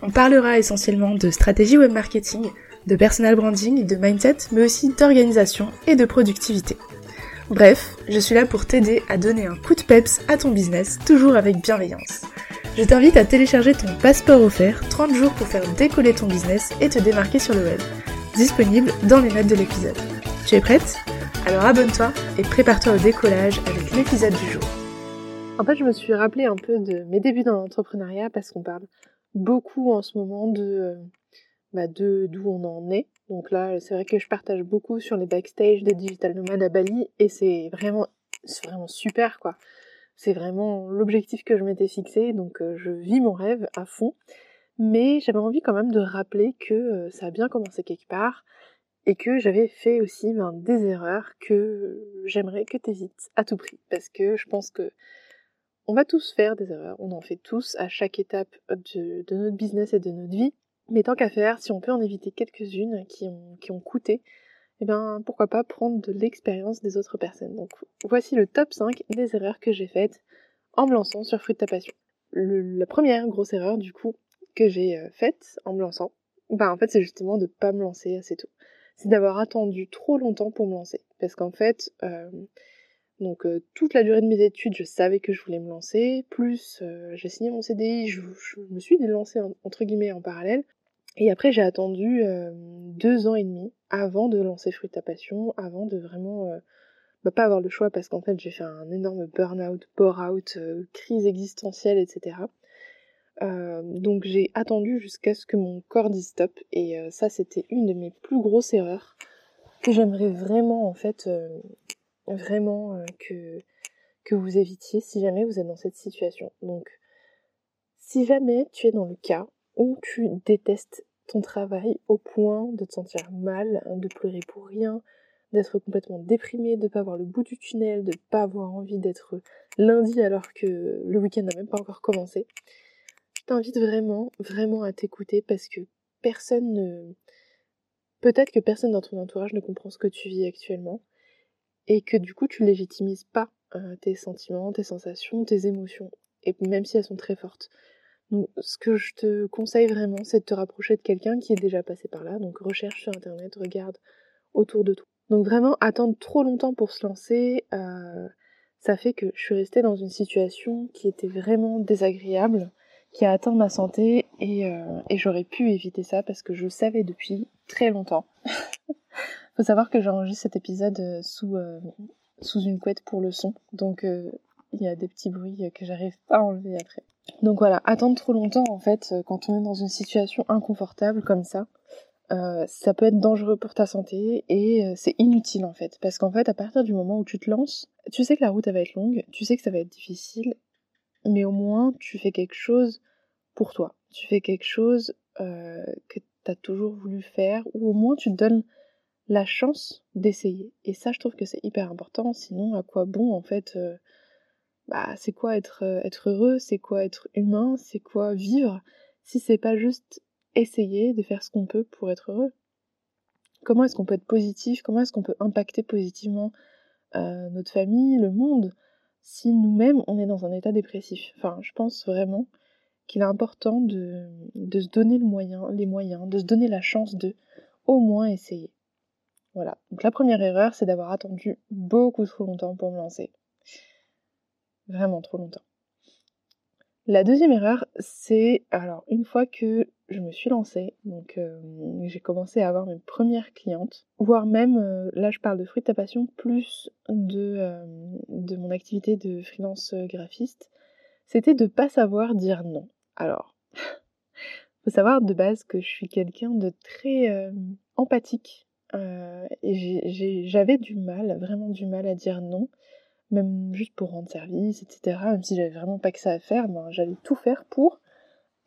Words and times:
On 0.00 0.10
parlera 0.10 0.58
essentiellement 0.58 1.14
de 1.14 1.30
stratégie 1.30 1.76
web 1.76 1.90
marketing, 1.90 2.46
de 2.86 2.96
personal 2.96 3.34
branding, 3.34 3.84
de 3.84 3.96
mindset, 3.96 4.36
mais 4.52 4.64
aussi 4.64 4.94
d'organisation 4.94 5.68
et 5.86 5.96
de 5.96 6.04
productivité. 6.04 6.76
Bref, 7.50 7.96
je 8.08 8.18
suis 8.18 8.34
là 8.34 8.46
pour 8.46 8.66
t'aider 8.66 9.02
à 9.08 9.16
donner 9.16 9.46
un 9.46 9.56
coup 9.56 9.74
de 9.74 9.82
peps 9.82 10.20
à 10.28 10.36
ton 10.36 10.50
business, 10.50 10.98
toujours 11.04 11.34
avec 11.34 11.60
bienveillance. 11.62 12.22
Je 12.76 12.84
t'invite 12.84 13.16
à 13.16 13.24
télécharger 13.24 13.72
ton 13.72 13.92
passeport 14.00 14.40
offert 14.40 14.80
30 14.88 15.14
jours 15.14 15.32
pour 15.32 15.48
faire 15.48 15.66
décoller 15.74 16.14
ton 16.14 16.26
business 16.26 16.70
et 16.80 16.88
te 16.88 17.00
démarquer 17.00 17.40
sur 17.40 17.54
le 17.54 17.64
web. 17.64 17.80
Disponible 18.36 18.92
dans 19.08 19.20
les 19.20 19.32
notes 19.32 19.48
de 19.48 19.56
l'épisode. 19.56 19.96
Tu 20.46 20.54
es 20.54 20.60
prête? 20.60 20.96
Alors 21.44 21.64
abonne-toi 21.64 22.12
et 22.38 22.42
prépare-toi 22.42 22.92
au 22.92 22.98
décollage 22.98 23.60
avec 23.66 23.90
l'épisode 23.90 24.34
du 24.34 24.52
jour. 24.52 24.62
En 25.58 25.64
fait, 25.64 25.74
je 25.74 25.82
me 25.82 25.90
suis 25.90 26.14
rappelé 26.14 26.44
un 26.44 26.54
peu 26.54 26.78
de 26.78 27.02
mes 27.04 27.18
débuts 27.18 27.42
dans 27.42 27.54
l'entrepreneuriat 27.54 28.30
parce 28.30 28.52
qu'on 28.52 28.62
parle 28.62 28.82
beaucoup 29.34 29.92
en 29.92 30.02
ce 30.02 30.18
moment 30.18 30.46
de 30.48 30.62
euh, 30.62 30.96
bah 31.72 31.86
de 31.86 32.26
d'où 32.30 32.48
on 32.48 32.64
en 32.64 32.90
est. 32.90 33.06
Donc 33.28 33.50
là, 33.50 33.78
c'est 33.80 33.94
vrai 33.94 34.04
que 34.04 34.18
je 34.18 34.28
partage 34.28 34.62
beaucoup 34.62 35.00
sur 35.00 35.16
les 35.16 35.26
backstage 35.26 35.82
des 35.82 35.94
digital 35.94 36.34
nomades 36.34 36.62
à 36.62 36.68
Bali 36.68 37.08
et 37.18 37.28
c'est 37.28 37.68
vraiment 37.72 38.06
c'est 38.44 38.66
vraiment 38.66 38.88
super 38.88 39.38
quoi. 39.40 39.56
C'est 40.16 40.32
vraiment 40.32 40.88
l'objectif 40.88 41.44
que 41.44 41.56
je 41.56 41.62
m'étais 41.62 41.86
fixé, 41.86 42.32
donc 42.32 42.60
euh, 42.60 42.76
je 42.76 42.90
vis 42.90 43.20
mon 43.20 43.32
rêve 43.32 43.68
à 43.76 43.86
fond. 43.86 44.14
Mais 44.78 45.20
j'avais 45.20 45.38
envie 45.38 45.60
quand 45.60 45.72
même 45.72 45.90
de 45.92 46.00
rappeler 46.00 46.54
que 46.58 46.74
euh, 46.74 47.10
ça 47.10 47.26
a 47.26 47.30
bien 47.30 47.48
commencé 47.48 47.82
quelque 47.82 48.06
part 48.08 48.44
et 49.06 49.16
que 49.16 49.38
j'avais 49.38 49.68
fait 49.68 50.00
aussi 50.00 50.32
ben, 50.34 50.52
des 50.52 50.86
erreurs 50.86 51.32
que 51.40 52.04
j'aimerais 52.24 52.64
que 52.64 52.78
tu 52.78 52.90
évites 52.90 53.30
à 53.36 53.44
tout 53.44 53.56
prix. 53.56 53.78
Parce 53.90 54.08
que 54.08 54.36
je 54.36 54.46
pense 54.46 54.70
que 54.70 54.92
on 55.88 55.94
va 55.94 56.04
tous 56.04 56.32
faire 56.34 56.54
des 56.54 56.70
erreurs, 56.70 56.96
on 57.00 57.12
en 57.12 57.22
fait 57.22 57.36
tous 57.36 57.74
à 57.78 57.88
chaque 57.88 58.18
étape 58.18 58.54
de, 58.68 59.24
notre 59.34 59.56
business 59.56 59.94
et 59.94 59.98
de 59.98 60.10
notre 60.10 60.30
vie. 60.30 60.52
Mais 60.90 61.02
tant 61.02 61.14
qu'à 61.14 61.30
faire, 61.30 61.58
si 61.58 61.72
on 61.72 61.80
peut 61.80 61.92
en 61.92 62.00
éviter 62.00 62.30
quelques-unes 62.30 63.06
qui 63.08 63.26
ont, 63.70 63.80
coûté, 63.80 64.22
eh 64.80 64.84
bien 64.84 65.22
pourquoi 65.24 65.46
pas 65.46 65.64
prendre 65.64 66.00
de 66.00 66.12
l'expérience 66.12 66.82
des 66.82 66.98
autres 66.98 67.16
personnes. 67.16 67.56
Donc 67.56 67.70
voici 68.04 68.34
le 68.36 68.46
top 68.46 68.72
5 68.72 69.02
des 69.08 69.34
erreurs 69.34 69.60
que 69.60 69.72
j'ai 69.72 69.88
faites 69.88 70.20
en 70.74 70.86
me 70.86 70.92
lançant 70.92 71.24
sur 71.24 71.40
Fruit 71.40 71.54
de 71.54 71.58
ta 71.58 71.66
passion. 71.66 71.94
la 72.32 72.86
première 72.86 73.26
grosse 73.26 73.54
erreur 73.54 73.78
du 73.78 73.92
coup 73.92 74.14
que 74.54 74.68
j'ai 74.68 74.98
euh, 74.98 75.08
faite 75.10 75.58
en 75.64 75.72
me 75.72 75.80
lançant, 75.80 76.12
bah 76.50 76.70
en 76.70 76.76
fait 76.76 76.90
c'est 76.90 77.02
justement 77.02 77.38
de 77.38 77.46
pas 77.46 77.72
me 77.72 77.80
lancer 77.80 78.16
assez 78.16 78.36
tôt. 78.36 78.48
C'est 78.96 79.08
d'avoir 79.08 79.38
attendu 79.38 79.88
trop 79.88 80.18
longtemps 80.18 80.50
pour 80.50 80.66
me 80.66 80.72
lancer. 80.72 81.00
Parce 81.18 81.34
qu'en 81.34 81.52
fait, 81.52 81.90
euh, 82.02 82.30
donc 83.20 83.46
euh, 83.46 83.64
toute 83.74 83.94
la 83.94 84.04
durée 84.04 84.20
de 84.20 84.26
mes 84.26 84.44
études, 84.44 84.74
je 84.76 84.84
savais 84.84 85.18
que 85.18 85.32
je 85.32 85.42
voulais 85.42 85.58
me 85.58 85.68
lancer. 85.68 86.24
Plus 86.30 86.80
euh, 86.82 87.12
j'ai 87.16 87.28
signé 87.28 87.50
mon 87.50 87.62
CDI, 87.62 88.06
je, 88.06 88.20
me 88.70 88.78
suis 88.78 88.96
lancée 88.98 89.40
entre 89.64 89.84
guillemets 89.84 90.12
en 90.12 90.20
parallèle. 90.20 90.64
Et 91.16 91.30
après 91.30 91.50
j'ai 91.50 91.62
attendu 91.62 92.22
euh, 92.22 92.50
deux 92.54 93.26
ans 93.26 93.34
et 93.34 93.42
demi 93.42 93.72
avant 93.90 94.28
de 94.28 94.38
lancer 94.40 94.70
Fruit 94.70 94.90
ta 94.90 95.02
passion, 95.02 95.52
avant 95.56 95.86
de 95.86 95.98
vraiment 95.98 96.48
bah, 97.24 97.32
pas 97.32 97.44
avoir 97.44 97.60
le 97.60 97.68
choix 97.68 97.90
parce 97.90 98.08
qu'en 98.08 98.20
fait 98.20 98.38
j'ai 98.38 98.50
fait 98.50 98.64
un 98.64 98.90
énorme 98.92 99.26
burn-out, 99.26 99.88
bore-out, 99.96 100.58
crise 100.92 101.26
existentielle, 101.26 101.98
etc. 101.98 102.36
donc 103.40 104.24
j'ai 104.24 104.50
attendu 104.54 105.00
jusqu'à 105.00 105.34
ce 105.34 105.46
que 105.46 105.56
mon 105.56 105.82
corps 105.88 106.10
dise 106.10 106.28
stop 106.28 106.52
et 106.70 106.98
ça 107.10 107.30
c'était 107.30 107.64
une 107.70 107.86
de 107.86 107.94
mes 107.94 108.10
plus 108.22 108.40
grosses 108.40 108.74
erreurs 108.74 109.16
que 109.82 109.90
j'aimerais 109.90 110.30
vraiment 110.30 110.86
en 110.88 110.94
fait 110.94 111.28
vraiment 112.34 112.94
euh, 112.94 113.04
que, 113.18 114.34
vous 114.34 114.58
évitiez 114.58 115.00
si 115.00 115.22
jamais 115.22 115.44
vous 115.44 115.58
êtes 115.58 115.66
dans 115.66 115.76
cette 115.76 115.96
situation. 115.96 116.52
Donc, 116.60 116.86
si 117.98 118.26
jamais 118.26 118.68
tu 118.72 118.86
es 118.86 118.92
dans 118.92 119.06
le 119.06 119.16
cas 119.16 119.46
où 119.76 119.98
tu 120.02 120.28
détestes 120.44 121.06
ton 121.28 121.40
travail 121.40 121.98
au 122.08 122.18
point 122.18 122.70
de 122.72 122.84
te 122.84 122.92
sentir 122.92 123.30
mal, 123.32 123.82
de 123.86 124.08
pleurer 124.08 124.40
pour 124.46 124.66
rien, 124.66 125.02
d'être 125.52 125.78
complètement 125.78 126.18
déprimé, 126.18 126.76
de 126.76 126.88
pas 126.88 127.02
voir 127.02 127.16
le 127.16 127.24
bout 127.24 127.42
du 127.42 127.56
tunnel, 127.56 128.04
de 128.04 128.12
pas 128.30 128.42
avoir 128.42 128.74
envie 128.74 128.98
d'être 128.98 129.40
lundi 129.78 130.20
alors 130.20 130.52
que 130.52 131.02
le 131.04 131.18
week-end 131.18 131.42
n'a 131.42 131.56
même 131.56 131.68
pas 131.68 131.80
encore 131.80 132.02
commencé, 132.02 132.46
je 133.38 133.44
t'invite 133.46 133.78
vraiment, 133.78 134.30
vraiment 134.38 134.82
à 134.82 134.92
t'écouter 134.92 135.40
parce 135.40 135.68
que 135.68 135.80
personne 136.20 136.72
ne... 136.72 137.14
Peut-être 138.20 138.50
que 138.50 138.60
personne 138.60 138.92
dans 138.92 139.00
ton 139.00 139.18
entourage 139.22 139.54
ne 139.54 139.60
comprend 139.60 139.90
ce 139.90 139.96
que 139.98 140.08
tu 140.08 140.28
vis 140.28 140.44
actuellement 140.44 141.00
et 141.88 142.02
que 142.02 142.16
du 142.16 142.34
coup 142.34 142.46
tu 142.46 142.64
légitimises 142.64 143.24
pas 143.24 143.48
euh, 143.74 143.96
tes 143.96 144.14
sentiments, 144.14 144.72
tes 144.72 144.84
sensations, 144.84 145.44
tes 145.44 145.66
émotions, 145.66 146.10
et 146.44 146.54
même 146.60 146.84
si 146.84 146.96
elles 146.96 147.04
sont 147.04 147.16
très 147.16 147.34
fortes. 147.34 147.70
Donc 148.30 148.48
ce 148.58 148.76
que 148.78 148.96
je 148.96 149.14
te 149.14 149.46
conseille 149.46 149.88
vraiment, 149.88 150.22
c'est 150.22 150.40
de 150.40 150.44
te 150.44 150.54
rapprocher 150.54 150.96
de 150.96 151.02
quelqu'un 151.02 151.38
qui 151.38 151.52
est 151.52 151.60
déjà 151.60 151.82
passé 151.82 152.08
par 152.08 152.22
là, 152.22 152.38
donc 152.38 152.58
recherche 152.58 153.02
sur 153.02 153.16
internet, 153.16 153.56
regarde 153.56 153.96
autour 154.54 154.84
de 154.84 154.94
toi. 154.94 155.06
Donc 155.30 155.44
vraiment, 155.44 155.76
attendre 155.80 156.16
trop 156.18 156.42
longtemps 156.42 156.74
pour 156.74 156.92
se 156.92 157.06
lancer, 157.06 157.64
euh, 157.72 158.28
ça 158.80 158.96
fait 158.96 159.12
que 159.12 159.26
je 159.34 159.42
suis 159.42 159.54
restée 159.54 159.82
dans 159.82 159.96
une 159.96 160.10
situation 160.10 160.88
qui 160.94 161.08
était 161.08 161.28
vraiment 161.28 161.78
désagréable, 161.78 162.70
qui 163.12 163.24
a 163.24 163.32
atteint 163.32 163.54
ma 163.54 163.68
santé, 163.68 164.26
et, 164.40 164.66
euh, 164.66 165.00
et 165.08 165.16
j'aurais 165.16 165.44
pu 165.44 165.70
éviter 165.70 166.02
ça 166.02 166.22
parce 166.22 166.42
que 166.42 166.54
je 166.54 166.68
savais 166.68 167.02
depuis 167.02 167.48
très 167.66 167.90
longtemps 167.90 168.26
Faut 169.58 169.64
savoir 169.64 169.90
que 169.90 170.00
j'enregistre 170.00 170.42
cet 170.42 170.54
épisode 170.54 171.00
euh, 171.00 171.20
sous, 171.20 171.56
euh, 171.56 171.80
sous 172.40 172.60
une 172.60 172.78
couette 172.78 173.02
pour 173.04 173.20
le 173.20 173.32
son, 173.32 173.54
donc 173.72 174.04
euh, 174.04 174.30
il 174.72 174.80
y 174.80 174.86
a 174.86 174.94
des 174.94 175.08
petits 175.08 175.30
bruits 175.30 175.72
que 175.74 175.84
j'arrive 175.84 176.16
pas 176.28 176.36
à 176.36 176.42
enlever 176.42 176.76
après. 176.76 177.02
Donc 177.42 177.58
voilà, 177.58 177.82
attendre 177.84 178.14
trop 178.14 178.32
longtemps 178.32 178.62
en 178.70 178.78
fait, 178.78 179.12
quand 179.26 179.48
on 179.48 179.58
est 179.58 179.64
dans 179.64 179.74
une 179.74 179.88
situation 179.88 180.44
inconfortable 180.48 181.22
comme 181.22 181.42
ça, 181.42 181.66
ça 182.30 182.94
peut 182.94 183.06
être 183.06 183.18
dangereux 183.18 183.56
pour 183.56 183.74
ta 183.74 183.86
santé 183.86 184.44
et 184.48 184.94
c'est 184.96 185.16
inutile 185.18 185.64
en 185.64 185.72
fait. 185.72 185.98
Parce 186.00 186.18
qu'en 186.18 186.30
fait, 186.30 186.48
à 186.48 186.54
partir 186.54 186.84
du 186.84 186.92
moment 186.92 187.18
où 187.18 187.24
tu 187.24 187.38
te 187.38 187.50
lances, 187.50 187.90
tu 188.12 188.22
sais 188.24 188.36
que 188.36 188.44
la 188.44 188.50
route 188.50 188.66
elle 188.66 188.74
va 188.74 188.80
être 188.80 188.94
longue, 188.94 189.24
tu 189.32 189.44
sais 189.44 189.56
que 189.56 189.62
ça 189.62 189.70
va 189.70 189.78
être 189.78 189.90
difficile, 189.90 190.54
mais 191.26 191.44
au 191.44 191.52
moins 191.52 191.92
tu 191.98 192.18
fais 192.18 192.30
quelque 192.30 192.54
chose 192.54 193.00
pour 193.54 193.72
toi. 193.72 193.94
Tu 194.12 194.28
fais 194.28 194.40
quelque 194.40 194.64
chose 194.64 195.14
que 195.36 196.18
tu 196.44 196.50
as 196.50 196.56
toujours 196.56 196.94
voulu 196.94 197.22
faire, 197.22 197.64
ou 197.74 197.90
au 197.90 197.94
moins 197.94 198.14
tu 198.14 198.30
te 198.30 198.36
donnes 198.36 198.62
la 199.28 199.44
chance 199.44 200.04
d'essayer. 200.14 200.72
Et 200.84 200.94
ça, 200.94 201.12
je 201.12 201.18
trouve 201.18 201.34
que 201.34 201.44
c'est 201.44 201.60
hyper 201.62 201.90
important. 201.90 202.32
Sinon, 202.32 202.74
à 202.74 202.82
quoi 202.82 203.04
bon, 203.04 203.34
en 203.34 203.42
fait, 203.42 203.76
euh, 203.76 203.96
bah, 204.88 205.14
c'est 205.16 205.32
quoi 205.32 205.56
être, 205.56 205.84
euh, 205.84 206.00
être 206.04 206.30
heureux, 206.30 206.58
c'est 206.58 206.78
quoi 206.78 207.04
être 207.04 207.28
humain, 207.34 207.76
c'est 207.76 208.00
quoi 208.00 208.34
vivre, 208.34 208.80
si 209.22 209.38
c'est 209.38 209.58
pas 209.58 209.76
juste 209.76 210.22
essayer 210.54 211.12
de 211.12 211.22
faire 211.22 211.42
ce 211.42 211.50
qu'on 211.50 211.66
peut 211.66 211.84
pour 211.84 212.10
être 212.10 212.32
heureux. 212.32 212.52
Comment 213.64 213.84
est-ce 213.84 213.94
qu'on 213.94 214.06
peut 214.06 214.14
être 214.14 214.24
positif, 214.24 214.82
comment 214.82 215.00
est-ce 215.00 215.12
qu'on 215.12 215.22
peut 215.22 215.36
impacter 215.40 215.82
positivement 215.82 216.52
euh, 217.16 217.50
notre 217.50 217.72
famille, 217.72 218.18
le 218.18 218.30
monde, 218.30 218.74
si 219.20 219.52
nous-mêmes 219.52 220.02
on 220.06 220.18
est 220.18 220.26
dans 220.26 220.46
un 220.46 220.52
état 220.52 220.72
dépressif. 220.72 221.32
Enfin, 221.36 221.58
je 221.60 221.72
pense 221.72 222.06
vraiment 222.06 222.46
qu'il 223.06 223.22
est 223.22 223.26
important 223.26 223.80
de, 223.80 224.26
de 224.54 224.80
se 224.80 224.88
donner 224.88 225.18
le 225.18 225.24
moyen, 225.24 225.70
les 225.70 225.86
moyens, 225.86 226.28
de 226.28 226.38
se 226.38 226.44
donner 226.44 226.68
la 226.68 226.80
chance 226.80 227.14
de 227.14 227.34
au 227.86 228.00
moins 228.00 228.26
essayer. 228.26 228.70
Voilà. 229.54 229.78
Donc 229.90 230.02
la 230.02 230.10
première 230.10 230.40
erreur, 230.40 230.74
c'est 230.74 230.86
d'avoir 230.86 231.10
attendu 231.10 231.58
beaucoup 231.70 232.26
trop 232.26 232.46
longtemps 232.46 232.76
pour 232.76 232.92
me 232.92 232.96
lancer. 232.96 233.30
Vraiment 234.88 235.20
trop 235.20 235.38
longtemps. 235.38 235.62
La 237.10 237.24
deuxième 237.24 237.52
erreur, 237.52 237.86
c'est 237.98 238.66
alors 238.70 239.02
une 239.08 239.24
fois 239.24 239.46
que 239.46 239.88
je 240.10 240.20
me 240.20 240.30
suis 240.30 240.50
lancée, 240.50 240.94
donc 241.06 241.38
euh, 241.38 241.58
j'ai 242.04 242.20
commencé 242.20 242.60
à 242.60 242.68
avoir 242.68 242.84
mes 242.84 242.98
premières 242.98 243.54
clientes, 243.54 244.06
voire 244.18 244.44
même, 244.44 244.76
euh, 244.76 245.10
là 245.14 245.30
je 245.30 245.38
parle 245.38 245.56
de 245.56 245.64
fruit 245.64 245.80
de 245.80 245.86
ta 245.86 245.94
passion, 245.94 246.26
plus 246.36 246.90
de, 247.08 247.56
euh, 247.58 247.86
de 248.28 248.56
mon 248.56 248.70
activité 248.70 249.16
de 249.16 249.42
freelance 249.42 249.94
graphiste, 249.94 250.70
c'était 251.24 251.54
de 251.54 251.66
pas 251.66 251.88
savoir 251.88 252.34
dire 252.34 252.62
non. 252.62 252.90
Alors, 253.16 253.54
faut 254.84 254.90
savoir 254.90 255.22
de 255.22 255.32
base 255.32 255.64
que 255.64 255.80
je 255.80 255.88
suis 255.88 256.08
quelqu'un 256.08 256.50
de 256.50 256.74
très 256.84 257.50
empathique 257.96 258.67
et 258.94 260.44
j'avais 260.46 260.78
du 260.78 260.96
mal, 260.96 261.38
vraiment 261.40 261.68
du 261.68 261.86
mal 261.86 262.06
à 262.06 262.14
dire 262.14 262.40
non, 262.40 262.68
même 263.30 263.74
juste 263.74 263.94
pour 263.94 264.10
rendre 264.10 264.30
service, 264.30 264.82
etc. 264.82 265.18
Même 265.24 265.42
si 265.42 265.56
j'avais 265.56 265.70
vraiment 265.70 265.98
pas 265.98 266.12
que 266.12 266.20
ça 266.20 266.32
à 266.32 266.38
faire, 266.38 266.68
ben, 266.68 266.90
j'allais 266.90 267.16
tout 267.22 267.34
faire 267.34 267.64
pour. 267.70 268.00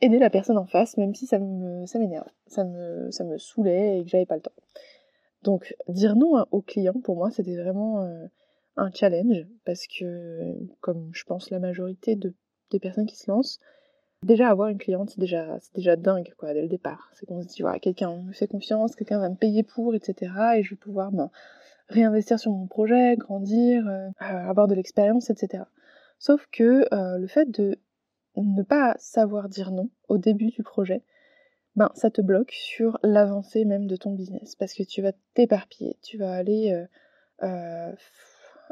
aider 0.01 0.19
la 0.19 0.29
personne 0.29 0.57
en 0.57 0.65
face, 0.65 0.97
même 0.97 1.13
si 1.15 1.27
ça 1.27 1.39
me 1.39 1.85
ça 1.85 1.99
m'énerve, 1.99 2.27
ça 2.47 2.63
me 2.63 3.09
ça 3.11 3.23
me 3.23 3.37
saoulait 3.37 3.99
et 3.99 4.03
que 4.03 4.09
j'avais 4.09 4.25
pas 4.25 4.35
le 4.35 4.41
temps. 4.41 4.51
Donc 5.43 5.75
dire 5.89 6.15
non 6.15 6.45
au 6.51 6.61
client 6.61 6.93
pour 7.03 7.15
moi 7.15 7.31
c'était 7.31 7.55
vraiment 7.57 8.01
euh, 8.03 8.27
un 8.77 8.91
challenge 8.91 9.47
parce 9.65 9.85
que 9.87 10.55
comme 10.81 11.09
je 11.13 11.23
pense 11.23 11.49
la 11.49 11.59
majorité 11.59 12.15
de, 12.15 12.33
des 12.71 12.79
personnes 12.79 13.05
qui 13.05 13.17
se 13.17 13.29
lancent, 13.29 13.59
déjà 14.23 14.49
avoir 14.49 14.69
une 14.69 14.77
cliente 14.77 15.09
c'est 15.09 15.19
déjà 15.19 15.57
c'est 15.59 15.75
déjà 15.75 15.95
dingue 15.95 16.33
quoi 16.37 16.53
dès 16.53 16.61
le 16.61 16.67
départ. 16.67 17.11
C'est 17.13 17.25
qu'on 17.25 17.41
se 17.41 17.47
dit 17.47 17.61
voilà 17.61 17.79
quelqu'un 17.79 18.15
me 18.15 18.33
fait 18.33 18.47
confiance, 18.47 18.95
quelqu'un 18.95 19.19
va 19.19 19.29
me 19.29 19.35
payer 19.35 19.63
pour 19.63 19.95
etc 19.95 20.31
et 20.57 20.63
je 20.63 20.71
vais 20.71 20.75
pouvoir 20.75 21.11
ben, 21.11 21.29
réinvestir 21.89 22.39
sur 22.39 22.51
mon 22.51 22.67
projet, 22.67 23.15
grandir, 23.17 23.87
euh, 23.87 24.09
avoir 24.19 24.67
de 24.67 24.75
l'expérience 24.75 25.29
etc. 25.29 25.63
Sauf 26.19 26.47
que 26.51 26.85
euh, 26.93 27.17
le 27.17 27.27
fait 27.27 27.49
de 27.49 27.79
ne 28.35 28.63
pas 28.63 28.95
savoir 28.99 29.49
dire 29.49 29.71
non 29.71 29.89
au 30.07 30.17
début 30.17 30.51
du 30.51 30.63
projet, 30.63 31.03
ben 31.75 31.91
ça 31.95 32.11
te 32.11 32.21
bloque 32.21 32.51
sur 32.51 32.99
l'avancée 33.03 33.65
même 33.65 33.87
de 33.87 33.95
ton 33.95 34.11
business 34.13 34.55
parce 34.55 34.73
que 34.73 34.83
tu 34.83 35.01
vas 35.01 35.13
t'éparpiller, 35.33 35.97
tu 36.01 36.17
vas 36.17 36.33
aller 36.33 36.71
euh, 36.71 36.85
euh, 37.43 37.93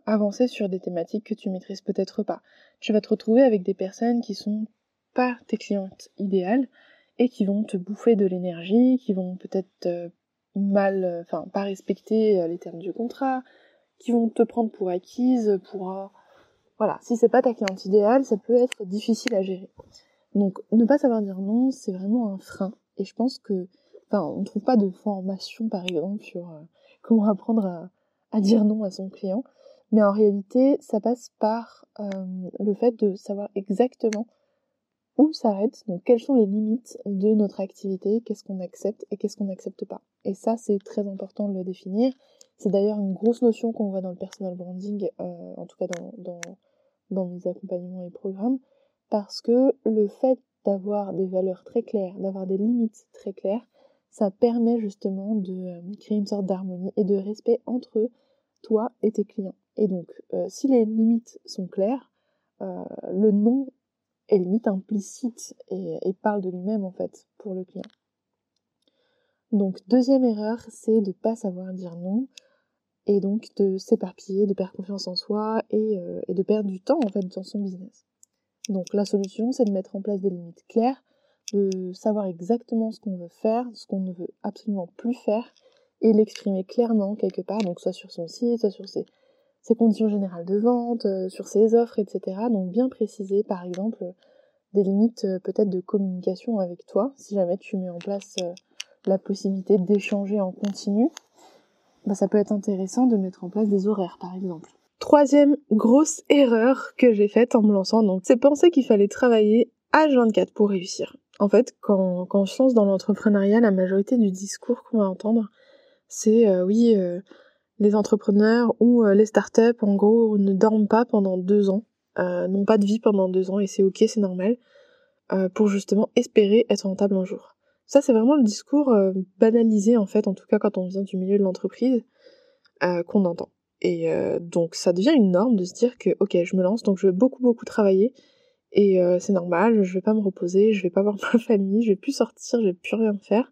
avancer 0.05 0.47
sur 0.47 0.69
des 0.69 0.79
thématiques 0.79 1.25
que 1.25 1.33
tu 1.33 1.49
maîtrises 1.49 1.81
peut-être 1.81 2.23
pas. 2.23 2.41
Tu 2.79 2.93
vas 2.93 3.01
te 3.01 3.09
retrouver 3.09 3.41
avec 3.41 3.63
des 3.63 3.73
personnes 3.73 4.21
qui 4.21 4.35
sont 4.35 4.65
tes 5.47 5.57
clientes 5.57 6.09
idéales 6.17 6.67
et 7.17 7.29
qui 7.29 7.45
vont 7.45 7.63
te 7.63 7.77
bouffer 7.77 8.15
de 8.15 8.25
l'énergie, 8.25 8.97
qui 8.97 9.13
vont 9.13 9.35
peut-être 9.35 9.85
euh, 9.85 10.09
mal, 10.55 11.19
enfin 11.21 11.45
pas 11.51 11.63
respecter 11.63 12.47
les 12.47 12.57
termes 12.57 12.79
du 12.79 12.93
contrat, 12.93 13.43
qui 13.99 14.11
vont 14.11 14.29
te 14.29 14.43
prendre 14.43 14.71
pour 14.71 14.89
acquise, 14.89 15.59
pour 15.69 16.11
voilà, 16.77 16.97
si 17.01 17.17
c'est 17.17 17.29
pas 17.29 17.41
ta 17.41 17.53
cliente 17.53 17.85
idéale, 17.85 18.23
ça 18.23 18.37
peut 18.37 18.55
être 18.55 18.85
difficile 18.85 19.35
à 19.35 19.41
gérer. 19.41 19.69
Donc 20.33 20.59
ne 20.71 20.85
pas 20.85 20.97
savoir 20.97 21.21
dire 21.21 21.39
non, 21.39 21.71
c'est 21.71 21.91
vraiment 21.91 22.33
un 22.33 22.37
frein 22.37 22.73
et 22.99 23.05
je 23.05 23.15
pense 23.15 23.39
que, 23.39 23.67
enfin, 24.07 24.23
on 24.23 24.41
ne 24.41 24.45
trouve 24.45 24.63
pas 24.63 24.75
de 24.75 24.89
formation, 24.89 25.69
par 25.69 25.83
exemple, 25.85 26.21
sur 26.21 26.49
euh, 26.49 26.59
comment 27.01 27.25
apprendre 27.25 27.89
à, 28.31 28.41
dire 28.41 28.65
non 28.65 28.83
à 28.83 28.91
son 28.91 29.09
client. 29.09 29.43
Mais 29.91 30.03
en 30.03 30.11
réalité, 30.11 30.77
ça 30.81 30.99
passe 30.99 31.31
par 31.39 31.85
euh, 31.99 32.05
le 32.59 32.73
fait 32.75 32.91
de 32.99 33.15
savoir 33.15 33.49
exactement 33.55 34.27
où 35.19 35.33
s'arrête, 35.33 35.83
donc 35.89 36.01
quelles 36.05 36.21
sont 36.21 36.35
les 36.35 36.45
limites 36.45 36.97
de 37.05 37.33
notre 37.35 37.59
activité, 37.59 38.21
qu'est-ce 38.21 38.45
qu'on 38.45 38.61
accepte 38.61 39.05
et 39.11 39.17
qu'est-ce 39.17 39.35
qu'on 39.35 39.45
n'accepte 39.45 39.83
pas. 39.83 40.01
Et 40.23 40.33
ça, 40.33 40.55
c'est 40.55 40.79
très 40.79 41.05
important 41.09 41.49
de 41.49 41.57
le 41.57 41.65
définir. 41.65 42.13
C'est 42.57 42.69
d'ailleurs 42.69 42.99
une 42.99 43.11
grosse 43.11 43.41
notion 43.41 43.73
qu'on 43.73 43.89
voit 43.89 43.99
dans 43.99 44.11
le 44.11 44.15
personal 44.15 44.55
branding, 44.55 45.09
euh, 45.19 45.53
en 45.57 45.65
tout 45.65 45.75
cas 45.77 45.87
dans, 45.87 46.13
dans, 46.17 46.39
dans 47.11 47.25
mes 47.25 47.45
accompagnements 47.45 48.05
et 48.05 48.09
programmes, 48.11 48.59
parce 49.09 49.41
que 49.41 49.75
le 49.83 50.07
fait 50.07 50.39
d'avoir 50.63 51.11
des 51.11 51.25
valeurs 51.25 51.65
très 51.65 51.83
claires, 51.83 52.17
d'avoir 52.17 52.47
des 52.47 52.57
limites 52.57 53.05
très 53.11 53.33
claires, 53.33 53.67
ça 54.11 54.31
permet 54.31 54.79
justement 54.79 55.35
de 55.35 55.51
euh, 55.51 55.95
créer 55.99 56.17
une 56.17 56.27
sorte 56.27 56.45
d'harmonie 56.45 56.93
et 56.95 57.03
de 57.03 57.15
respect 57.15 57.59
entre 57.65 58.09
toi 58.61 58.93
et 59.03 59.11
tes 59.11 59.25
clients. 59.25 59.55
Et 59.75 59.89
donc, 59.89 60.09
euh, 60.33 60.45
si 60.47 60.69
les 60.69 60.85
limites 60.85 61.41
sont 61.45 61.67
claires, 61.67 62.09
le 62.61 63.31
non 63.31 63.67
est 64.29 64.37
limite 64.37 64.67
implicite 64.67 65.55
et, 65.69 65.99
parle 66.21 66.41
de 66.41 66.49
lui-même 66.49 66.85
en 66.85 66.91
fait 66.91 67.27
pour 67.37 67.53
le 67.53 67.63
client. 67.63 67.83
Donc, 69.51 69.79
deuxième 69.87 70.23
erreur, 70.23 70.59
c'est 70.69 71.01
de 71.01 71.07
ne 71.07 71.13
pas 71.13 71.35
savoir 71.35 71.73
dire 71.73 71.95
non 71.95 72.27
et 73.07 73.19
donc 73.19 73.47
de 73.57 73.77
s'éparpiller, 73.77 74.45
de 74.45 74.53
perdre 74.53 74.73
confiance 74.73 75.07
en 75.07 75.15
soi 75.15 75.63
et, 75.71 75.99
et 76.27 76.33
de 76.33 76.43
perdre 76.43 76.69
du 76.69 76.79
temps 76.79 76.99
en 77.03 77.09
fait 77.09 77.27
dans 77.35 77.43
son 77.43 77.59
business. 77.59 78.05
Donc 78.69 78.93
la 78.93 79.03
solution, 79.03 79.51
c'est 79.51 79.65
de 79.65 79.71
mettre 79.71 79.95
en 79.95 80.01
place 80.01 80.21
des 80.21 80.29
limites 80.29 80.63
claires, 80.67 81.03
de 81.53 81.91
savoir 81.93 82.25
exactement 82.27 82.91
ce 82.91 82.99
qu'on 82.99 83.17
veut 83.17 83.29
faire, 83.41 83.65
ce 83.73 83.87
qu'on 83.87 83.99
ne 83.99 84.13
veut 84.13 84.29
absolument 84.43 84.87
plus 84.95 85.15
faire, 85.15 85.43
et 86.01 86.13
l'exprimer 86.13 86.63
clairement 86.63 87.15
quelque 87.15 87.41
part, 87.41 87.59
donc 87.59 87.79
soit 87.79 87.93
sur 87.93 88.11
son 88.11 88.27
site, 88.27 88.59
soit 88.59 88.69
sur 88.69 88.87
ses, 88.87 89.05
conditions 89.75 90.09
générales 90.09 90.45
de 90.45 90.57
vente, 90.57 91.05
euh, 91.05 91.29
sur 91.29 91.47
ses 91.47 91.75
offres, 91.75 91.99
etc. 91.99 92.37
Donc 92.51 92.71
bien 92.71 92.89
préciser, 92.89 93.43
par 93.43 93.63
exemple, 93.63 94.03
des 94.73 94.83
limites 94.83 95.25
euh, 95.25 95.39
peut-être 95.39 95.69
de 95.69 95.79
communication 95.79 96.59
avec 96.59 96.85
toi, 96.85 97.13
si 97.15 97.35
jamais 97.35 97.57
tu 97.57 97.77
mets 97.77 97.89
en 97.89 97.97
place 97.97 98.35
euh, 98.41 98.53
la 99.05 99.17
possibilité 99.17 99.77
d'échanger 99.77 100.39
en 100.39 100.51
continu, 100.51 101.09
bah, 102.05 102.15
ça 102.15 102.27
peut 102.27 102.37
être 102.37 102.51
intéressant 102.51 103.05
de 103.05 103.17
mettre 103.17 103.43
en 103.43 103.49
place 103.49 103.69
des 103.69 103.87
horaires, 103.87 104.17
par 104.19 104.33
exemple. 104.35 104.69
Troisième 104.99 105.55
grosse 105.71 106.23
erreur 106.29 106.93
que 106.97 107.13
j'ai 107.13 107.27
faite 107.27 107.55
en 107.55 107.61
me 107.61 107.71
lançant, 107.71 108.03
donc, 108.03 108.21
c'est 108.25 108.37
penser 108.37 108.69
qu'il 108.69 108.85
fallait 108.85 109.07
travailler 109.07 109.71
H24 109.93 110.51
pour 110.53 110.69
réussir. 110.69 111.15
En 111.39 111.47
fait, 111.47 111.73
quand, 111.79 112.25
quand 112.25 112.41
on 112.41 112.45
se 112.45 112.61
lance 112.61 112.73
dans 112.73 112.83
l'entrepreneuriat, 112.83 113.61
la 113.61 113.71
majorité 113.71 114.17
du 114.17 114.29
discours 114.29 114.83
qu'on 114.83 114.97
va 114.97 115.09
entendre, 115.09 115.49
c'est 116.09 116.61
oui, 116.63 116.97
les 117.79 117.95
entrepreneurs 117.95 118.75
ou 118.79 119.03
euh, 119.03 119.13
les 119.13 119.25
startups, 119.25 119.77
en 119.81 119.95
gros, 119.95 120.37
ne 120.37 120.53
dorment 120.53 120.87
pas 120.87 121.05
pendant 121.05 121.37
deux 121.37 121.69
ans, 121.69 121.85
n'ont 122.17 122.65
pas 122.65 122.77
de 122.77 122.85
vie 122.85 122.99
pendant 122.99 123.29
deux 123.29 123.49
ans, 123.49 123.59
et 123.59 123.67
c'est 123.67 123.81
ok, 123.81 124.03
c'est 124.05 124.19
normal, 124.19 124.57
pour 125.53 125.69
justement 125.69 126.09
espérer 126.17 126.65
être 126.69 126.81
rentable 126.81 127.15
un 127.15 127.23
jour. 127.23 127.55
Ça, 127.85 128.01
c'est 128.01 128.11
vraiment 128.11 128.35
le 128.35 128.43
discours 128.43 128.93
banalisé, 129.37 129.95
en 129.95 130.05
fait, 130.05 130.27
en 130.27 130.33
tout 130.33 130.45
cas 130.49 130.59
quand 130.59 130.77
on 130.77 130.89
vient 130.89 131.03
du 131.03 131.15
milieu 131.15 131.37
de 131.37 131.43
l'entreprise, 131.43 132.03
qu'on 133.07 133.23
entend. 133.23 133.49
Et 133.81 134.11
euh, 134.11 134.39
donc 134.39 134.75
ça 134.75 134.91
devient 134.91 135.13
une 135.15 135.31
norme 135.31 135.55
de 135.55 135.63
se 135.63 135.73
dire 135.73 135.97
que 135.97 136.09
ok 136.19 136.37
je 136.43 136.55
me 136.55 136.63
lance 136.63 136.83
donc 136.83 136.97
je 136.97 137.07
vais 137.07 137.13
beaucoup 137.13 137.41
beaucoup 137.41 137.63
travailler 137.65 138.13
et 138.71 139.01
euh, 139.01 139.17
c'est 139.19 139.33
normal, 139.33 139.83
je 139.83 139.93
vais 139.93 140.01
pas 140.01 140.13
me 140.13 140.19
reposer, 140.19 140.73
je 140.73 140.83
vais 140.83 140.89
pas 140.89 141.01
voir 141.01 141.15
ma 141.33 141.39
famille, 141.39 141.83
je 141.83 141.91
vais 141.91 141.95
plus 141.95 142.11
sortir, 142.11 142.59
je 142.61 142.67
vais 142.67 142.73
plus 142.73 142.95
rien 142.95 143.17
faire 143.17 143.51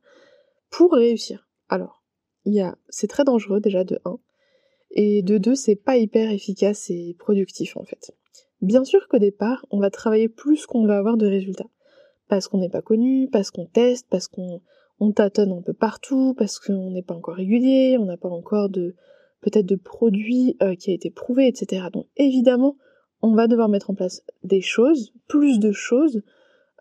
pour 0.70 0.92
réussir. 0.92 1.50
Alors, 1.70 2.04
c'est 2.90 3.08
très 3.08 3.24
dangereux 3.24 3.60
déjà 3.60 3.84
de 3.84 4.00
1 4.06 4.20
et 4.92 5.22
de 5.22 5.38
2 5.38 5.56
c'est 5.56 5.76
pas 5.76 5.98
hyper 5.98 6.32
efficace 6.32 6.90
et 6.90 7.16
productif 7.20 7.78
en 7.78 7.84
fait. 7.84 8.12
Bien 8.62 8.84
sûr 8.84 9.08
qu'au 9.08 9.20
départ, 9.20 9.66
on 9.70 9.80
va 9.80 9.90
travailler 9.90 10.30
plus 10.30 10.66
qu'on 10.66 10.86
va 10.88 10.98
avoir 10.98 11.18
de 11.18 11.28
résultats 11.28 11.70
parce 12.28 12.48
qu'on 12.48 12.58
n'est 12.58 12.70
pas 12.70 12.82
connu, 12.82 13.30
parce 13.32 13.52
qu'on 13.52 13.66
teste, 13.66 14.08
parce 14.10 14.28
qu'on 14.28 14.62
on 15.00 15.12
tâtonne 15.12 15.52
un 15.52 15.62
peu 15.62 15.74
partout, 15.74 16.34
parce 16.38 16.60
qu'on 16.60 16.92
n'est 16.92 17.04
pas 17.04 17.14
encore 17.14 17.36
régulier, 17.36 17.98
on 18.00 18.06
n'a 18.06 18.18
pas 18.18 18.30
encore 18.30 18.70
de 18.70 18.96
peut-être 19.42 19.66
de 19.66 19.76
produits 19.76 20.58
euh, 20.62 20.76
qui 20.76 20.92
a 20.92 20.94
été 20.94 21.10
prouvé, 21.10 21.48
etc. 21.48 21.88
Donc 21.94 22.08
évidemment, 22.18 22.76
on 23.22 23.34
va 23.34 23.48
devoir 23.48 23.70
mettre 23.70 23.90
en 23.90 23.96
place 23.96 24.24
des 24.44 24.62
choses, 24.62 25.14
plus 25.28 25.60
de 25.60 25.72
choses 25.72 26.22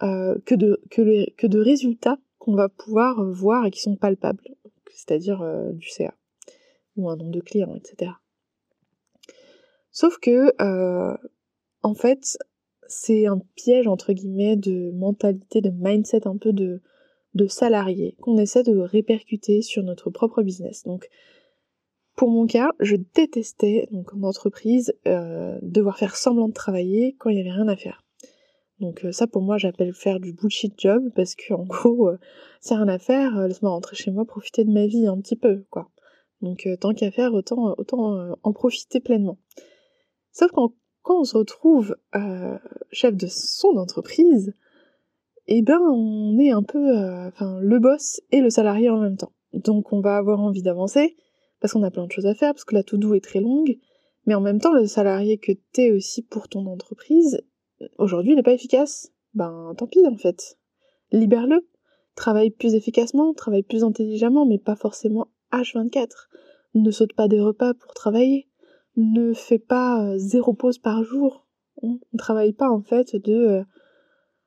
euh, 0.03 0.37
que, 0.45 0.55
de, 0.55 0.81
que 0.91 1.47
de 1.47 1.59
résultats 1.59 2.19
qu'on 2.39 2.55
va 2.55 2.69
pouvoir 2.69 3.23
voir 3.25 3.67
et 3.67 3.71
qui 3.71 3.81
sont 3.81 3.97
palpables, 3.97 4.43
c'est-à-dire 4.97 5.43
euh, 5.43 5.71
du 5.73 5.89
CA 5.89 6.15
ou 6.97 7.09
un 7.11 7.17
nombre 7.17 7.31
de 7.31 7.41
clients, 7.41 7.75
etc. 7.75 8.13
Sauf 9.93 10.19
que, 10.19 10.53
en 11.83 11.95
fait, 11.95 12.39
c'est 12.89 13.27
un 13.27 13.41
piège 13.55 13.87
entre 13.87 14.13
guillemets 14.13 14.57
de 14.57 14.91
mentalité, 14.93 15.61
de 15.61 15.71
mindset 15.71 16.27
un 16.27 16.37
peu 16.37 16.53
de, 16.53 16.81
de 17.35 17.47
salarié 17.47 18.17
qu'on 18.21 18.39
essaie 18.39 18.63
de 18.63 18.77
répercuter 18.77 19.63
sur 19.63 19.83
notre 19.83 20.11
propre 20.11 20.43
business. 20.43 20.85
Donc 20.85 21.09
pour 22.17 22.31
mon 22.31 22.47
cas, 22.47 22.73
je 22.81 22.97
détestais, 23.15 23.89
donc 23.93 24.15
en 24.15 24.23
entreprise, 24.23 24.95
euh, 25.07 25.59
devoir 25.61 25.99
faire 25.99 26.17
semblant 26.17 26.49
de 26.49 26.55
travailler 26.55 27.15
quand 27.19 27.29
il 27.29 27.35
n'y 27.35 27.43
avait 27.43 27.53
rien 27.53 27.69
à 27.69 27.77
faire. 27.77 28.06
Donc 28.81 29.05
euh, 29.05 29.13
ça 29.13 29.27
pour 29.27 29.43
moi 29.43 29.59
j'appelle 29.59 29.95
faire 29.95 30.21
du 30.21 30.33
bullshit 30.33 30.75
job 30.79 31.11
parce 31.15 31.35
que 31.35 31.55
en 31.55 31.65
gros, 31.67 32.09
euh, 32.09 32.19
a 32.71 32.75
rien 32.75 32.89
à 32.89 32.99
faire, 32.99 33.47
laisse-moi 33.47 33.71
rentrer 33.71 33.97
chez 33.97 34.11
moi, 34.11 34.25
profiter 34.25 34.65
de 34.65 34.73
ma 34.73 34.87
vie 34.87 35.07
un 35.07 35.19
petit 35.21 35.37
peu, 35.37 35.65
quoi. 35.71 35.91
Donc 36.43 36.69
tant 36.81 36.93
qu'à 36.93 37.11
faire, 37.11 37.33
autant, 37.33 37.75
en 38.43 38.53
profiter 38.53 39.01
pleinement. 39.01 39.39
Sauf 40.33 40.51
quand, 40.51 40.75
quand 41.01 41.21
on 41.21 41.25
se 41.25 41.39
retrouve 41.39 41.97
chef 42.93 43.17
de 43.17 43.27
son 43.27 43.79
entreprise, 43.79 44.53
eh 45.47 45.63
ben 45.63 45.81
on 45.81 46.39
est 46.39 46.51
un 46.51 46.63
peu 46.63 46.79
le 46.79 47.79
boss 47.79 48.21
et 48.33 48.43
le 48.43 48.51
salarié 48.51 48.91
en 48.91 49.01
même 49.01 49.17
temps. 49.17 49.33
Donc 49.55 49.95
on 49.95 50.01
va 50.01 50.19
avoir 50.19 50.41
envie 50.41 50.63
d'avancer, 50.63 51.17
parce 51.61 51.73
qu'on 51.73 51.83
a 51.83 51.91
plein 51.91 52.07
de 52.07 52.13
choses 52.13 52.27
à 52.27 52.35
faire, 52.35 52.53
parce 52.53 52.65
que 52.65 52.75
la 52.75 52.83
to-do 52.83 53.15
est 53.15 53.25
très 53.25 53.41
longue, 53.41 53.79
mais 54.27 54.35
en 54.35 54.41
même 54.41 54.61
temps, 54.61 54.73
le 54.73 54.87
salarié 54.87 55.39
que 55.39 55.53
t'es 55.73 55.93
aussi 55.93 56.23
pour 56.23 56.49
ton 56.49 56.67
entreprise, 56.67 57.41
aujourd'hui, 57.99 58.33
il 58.33 58.37
n'est 58.37 58.43
pas 58.43 58.53
efficace. 58.53 59.13
Ben, 59.35 59.75
tant 59.77 59.87
pis, 59.87 60.07
en 60.07 60.17
fait. 60.17 60.59
Libère-le. 61.13 61.67
Travaille 62.15 62.51
plus 62.51 62.75
efficacement, 62.75 63.35
travaille 63.35 63.63
plus 63.63 63.85
intelligemment, 63.85 64.47
mais 64.47 64.59
pas 64.59 64.77
forcément 64.77 65.29
H24. 65.53 66.29
Ne 66.75 66.91
saute 66.91 67.13
pas 67.13 67.29
des 67.29 67.41
repas 67.41 67.75
pour 67.75 67.93
travailler. 67.93 68.49
Ne 68.97 69.35
fais 69.35 69.59
pas 69.59 70.03
euh, 70.03 70.19
zéro 70.19 70.55
pause 70.55 70.79
par 70.79 71.05
jour. 71.05 71.47
On 71.83 71.99
ne 72.13 72.19
travaille 72.19 72.55
pas, 72.55 72.71
en 72.71 72.81
fait, 72.81 73.15
de, 73.17 73.35
euh, 73.35 73.65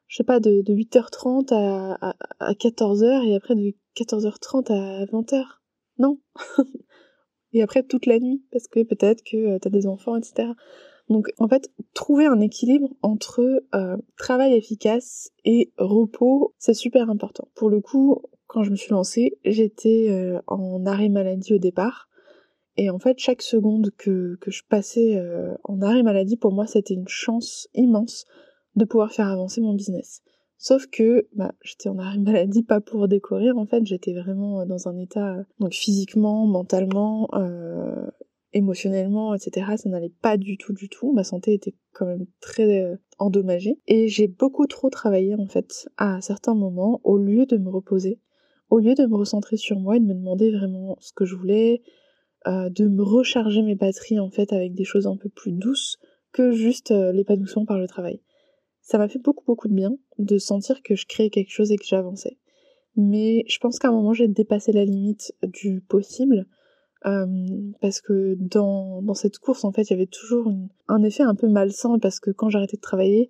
je 0.07 0.17
sais 0.17 0.23
pas, 0.23 0.39
de, 0.39 0.63
8h30 0.63 1.53
à, 1.53 2.15
à 2.39 2.53
14h 2.53 3.27
et 3.27 3.35
après 3.35 3.53
de 3.53 3.73
14h30 3.95 4.71
à 4.73 5.05
20h. 5.05 5.43
Non. 5.99 6.19
et 7.53 7.61
après 7.61 7.83
toute 7.83 8.05
la 8.05 8.19
nuit, 8.19 8.43
parce 8.51 8.67
que 8.67 8.81
peut-être 8.83 9.23
que 9.23 9.37
euh, 9.37 9.59
t'as 9.59 9.69
des 9.69 9.85
enfants, 9.85 10.15
etc. 10.15 10.49
Donc 11.09 11.31
en 11.39 11.47
fait, 11.47 11.71
trouver 11.93 12.27
un 12.27 12.39
équilibre 12.39 12.89
entre 13.01 13.63
euh, 13.73 13.97
travail 14.17 14.53
efficace 14.53 15.31
et 15.43 15.71
repos, 15.77 16.53
c'est 16.59 16.75
super 16.75 17.09
important. 17.09 17.47
Pour 17.55 17.69
le 17.69 17.81
coup, 17.81 18.21
quand 18.47 18.63
je 18.63 18.71
me 18.71 18.75
suis 18.75 18.91
lancée, 18.91 19.37
j'étais 19.43 20.07
euh, 20.09 20.39
en 20.47 20.85
arrêt 20.85 21.09
maladie 21.09 21.55
au 21.55 21.57
départ. 21.57 22.07
Et 22.77 22.89
en 22.89 22.99
fait, 22.99 23.19
chaque 23.19 23.41
seconde 23.41 23.91
que, 23.97 24.37
je 24.47 24.61
passais 24.69 25.17
euh, 25.17 25.53
en 25.63 25.81
arrêt 25.81 26.03
maladie, 26.03 26.37
pour 26.37 26.53
moi, 26.53 26.65
c'était 26.65 26.93
une 26.93 27.07
chance 27.07 27.67
immense 27.73 28.25
de 28.75 28.85
pouvoir 28.85 29.11
faire 29.11 29.27
avancer 29.27 29.61
mon 29.61 29.73
business. 29.73 30.21
Sauf 30.57 30.87
que 30.87 31.27
bah, 31.33 31.53
j'étais 31.61 31.89
en 31.89 31.97
arrêt 31.97 32.19
maladie 32.19 32.63
pas 32.63 32.81
pour 32.81 33.07
décorer, 33.07 33.51
en 33.51 33.65
fait, 33.65 33.85
j'étais 33.85 34.13
vraiment 34.13 34.65
dans 34.65 34.87
un 34.87 34.97
état, 34.97 35.37
donc 35.59 35.73
physiquement, 35.73 36.45
mentalement, 36.45 37.29
émotionnellement, 38.53 39.33
etc. 39.33 39.73
Ça 39.77 39.89
n'allait 39.89 40.13
pas 40.21 40.37
du 40.37 40.57
tout, 40.57 40.73
du 40.73 40.89
tout. 40.89 41.11
Ma 41.13 41.23
santé 41.23 41.53
était 41.53 41.75
quand 41.93 42.05
même 42.05 42.25
très 42.41 42.81
euh, 42.81 42.95
endommagée. 43.17 43.79
Et 43.87 44.07
j'ai 44.07 44.27
beaucoup 44.27 44.67
trop 44.67 44.89
travaillé, 44.89 45.35
en 45.35 45.47
fait, 45.47 45.87
à 45.97 46.21
certains 46.21 46.55
moments, 46.55 47.01
au 47.03 47.17
lieu 47.17 47.45
de 47.45 47.57
me 47.57 47.69
reposer, 47.69 48.19
au 48.69 48.79
lieu 48.79 48.95
de 48.95 49.05
me 49.05 49.15
recentrer 49.15 49.57
sur 49.57 49.79
moi 49.79 49.97
et 49.97 49.99
de 49.99 50.05
me 50.05 50.13
demander 50.13 50.51
vraiment 50.51 50.97
ce 50.99 51.13
que 51.13 51.25
je 51.25 51.35
voulais, 51.35 51.81
euh, 52.47 52.69
de 52.69 52.87
me 52.87 53.03
recharger 53.03 53.61
mes 53.61 53.75
batteries, 53.75 54.19
en 54.19 54.29
fait, 54.29 54.53
avec 54.53 54.73
des 54.73 54.85
choses 54.85 55.07
un 55.07 55.17
peu 55.17 55.29
plus 55.29 55.51
douces 55.51 55.97
que 56.31 56.51
juste 56.51 56.91
euh, 56.91 57.11
l'épanouissement 57.11 57.65
par 57.65 57.77
le 57.77 57.87
travail. 57.87 58.21
Ça 58.81 58.97
m'a 58.97 59.07
fait 59.07 59.19
beaucoup, 59.19 59.43
beaucoup 59.45 59.67
de 59.67 59.73
bien 59.73 59.95
de 60.17 60.37
sentir 60.37 60.81
que 60.81 60.95
je 60.95 61.05
créais 61.05 61.29
quelque 61.29 61.51
chose 61.51 61.71
et 61.71 61.77
que 61.77 61.85
j'avançais. 61.85 62.37
Mais 62.95 63.43
je 63.47 63.59
pense 63.59 63.77
qu'à 63.77 63.89
un 63.89 63.91
moment, 63.91 64.13
j'ai 64.13 64.27
dépassé 64.27 64.71
la 64.71 64.83
limite 64.83 65.33
du 65.43 65.81
possible 65.81 66.47
parce 67.01 68.01
que 68.01 68.35
dans, 68.39 69.01
dans 69.01 69.13
cette 69.13 69.39
course, 69.39 69.63
en 69.63 69.71
fait, 69.71 69.83
il 69.83 69.91
y 69.91 69.93
avait 69.93 70.05
toujours 70.05 70.51
un 70.87 71.03
effet 71.03 71.23
un 71.23 71.35
peu 71.35 71.47
malsain 71.47 71.97
parce 71.99 72.19
que 72.19 72.31
quand 72.31 72.49
j'arrêtais 72.49 72.77
de 72.77 72.81
travailler, 72.81 73.29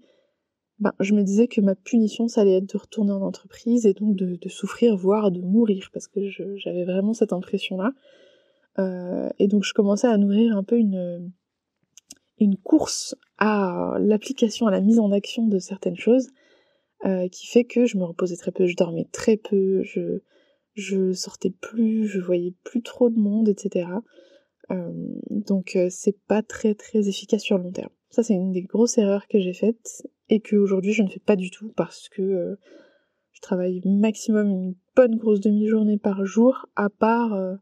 ben, 0.80 0.94
je 1.02 1.14
me 1.14 1.24
disais 1.24 1.48
que 1.48 1.60
ma 1.60 1.76
punition, 1.76 2.28
ça 2.28 2.42
allait 2.42 2.58
être 2.58 2.74
de 2.74 2.78
retourner 2.78 3.12
en 3.12 3.22
entreprise 3.22 3.86
et 3.86 3.94
donc 3.94 4.16
de, 4.16 4.38
de 4.38 4.50
souffrir, 4.50 4.96
voire 4.96 5.30
de 5.30 5.42
mourir, 5.42 5.90
parce 5.94 6.08
que 6.08 6.30
j'avais 6.30 6.86
vraiment 6.86 7.14
cette 7.14 7.34
impression-là. 7.34 7.92
Euh, 8.80 9.30
et 9.40 9.48
donc 9.48 9.66
je 9.66 9.74
commençais 9.74 10.08
à 10.08 10.18
nourrir 10.18 10.56
un 10.56 10.64
peu 10.64 10.78
une, 10.78 11.32
une 12.40 12.56
course 12.56 13.16
à 13.38 13.98
l'application, 14.00 14.68
à 14.68 14.72
la 14.72 14.80
mise 14.80 15.00
en 15.00 15.12
action 15.12 15.48
de 15.48 15.60
certaines 15.60 15.98
choses, 15.98 16.30
euh, 17.06 17.28
qui 17.28 17.48
fait 17.48 17.66
que 17.66 17.86
je 17.86 17.98
me 17.98 18.06
reposais 18.06 18.38
très 18.38 18.52
peu, 18.52 18.66
je 18.66 18.76
dormais 18.76 19.08
très 19.12 19.36
peu, 19.36 19.84
je, 19.84 20.22
je 20.76 21.14
sortais 21.14 21.50
plus, 21.50 22.08
je 22.08 22.20
voyais 22.20 22.54
plus 22.64 22.82
trop 22.82 23.10
de 23.10 23.20
monde, 23.20 23.50
etc. 23.50 23.88
Euh, 24.72 24.92
donc 25.30 25.76
euh, 25.76 25.88
c'est 25.90 26.18
pas 26.28 26.44
très 26.44 26.76
très 26.76 27.08
efficace 27.08 27.42
sur 27.42 27.58
le 27.58 27.64
long 27.64 27.72
terme. 27.72 27.90
Ça 28.10 28.24
c'est 28.24 28.34
une 28.34 28.52
des 28.52 28.64
grosses 28.64 28.98
erreurs 28.98 29.28
que 29.28 29.40
j'ai 29.40 29.54
faites 29.54 30.08
et 30.30 30.40
que 30.40 30.56
aujourd'hui 30.56 30.94
je 30.94 31.04
ne 31.04 31.10
fais 31.10 31.20
pas 31.20 31.36
du 31.36 31.50
tout 31.50 31.74
parce 31.76 32.10
que 32.10 32.22
euh, 32.22 32.56
je 33.32 33.42
travaille 33.42 33.82
maximum 33.86 34.50
une 34.50 34.76
bonne 34.96 35.18
grosse 35.18 35.40
demi-journée 35.40 35.98
par 35.98 36.26
jour, 36.26 36.68
à 36.76 36.90
part 36.90 37.58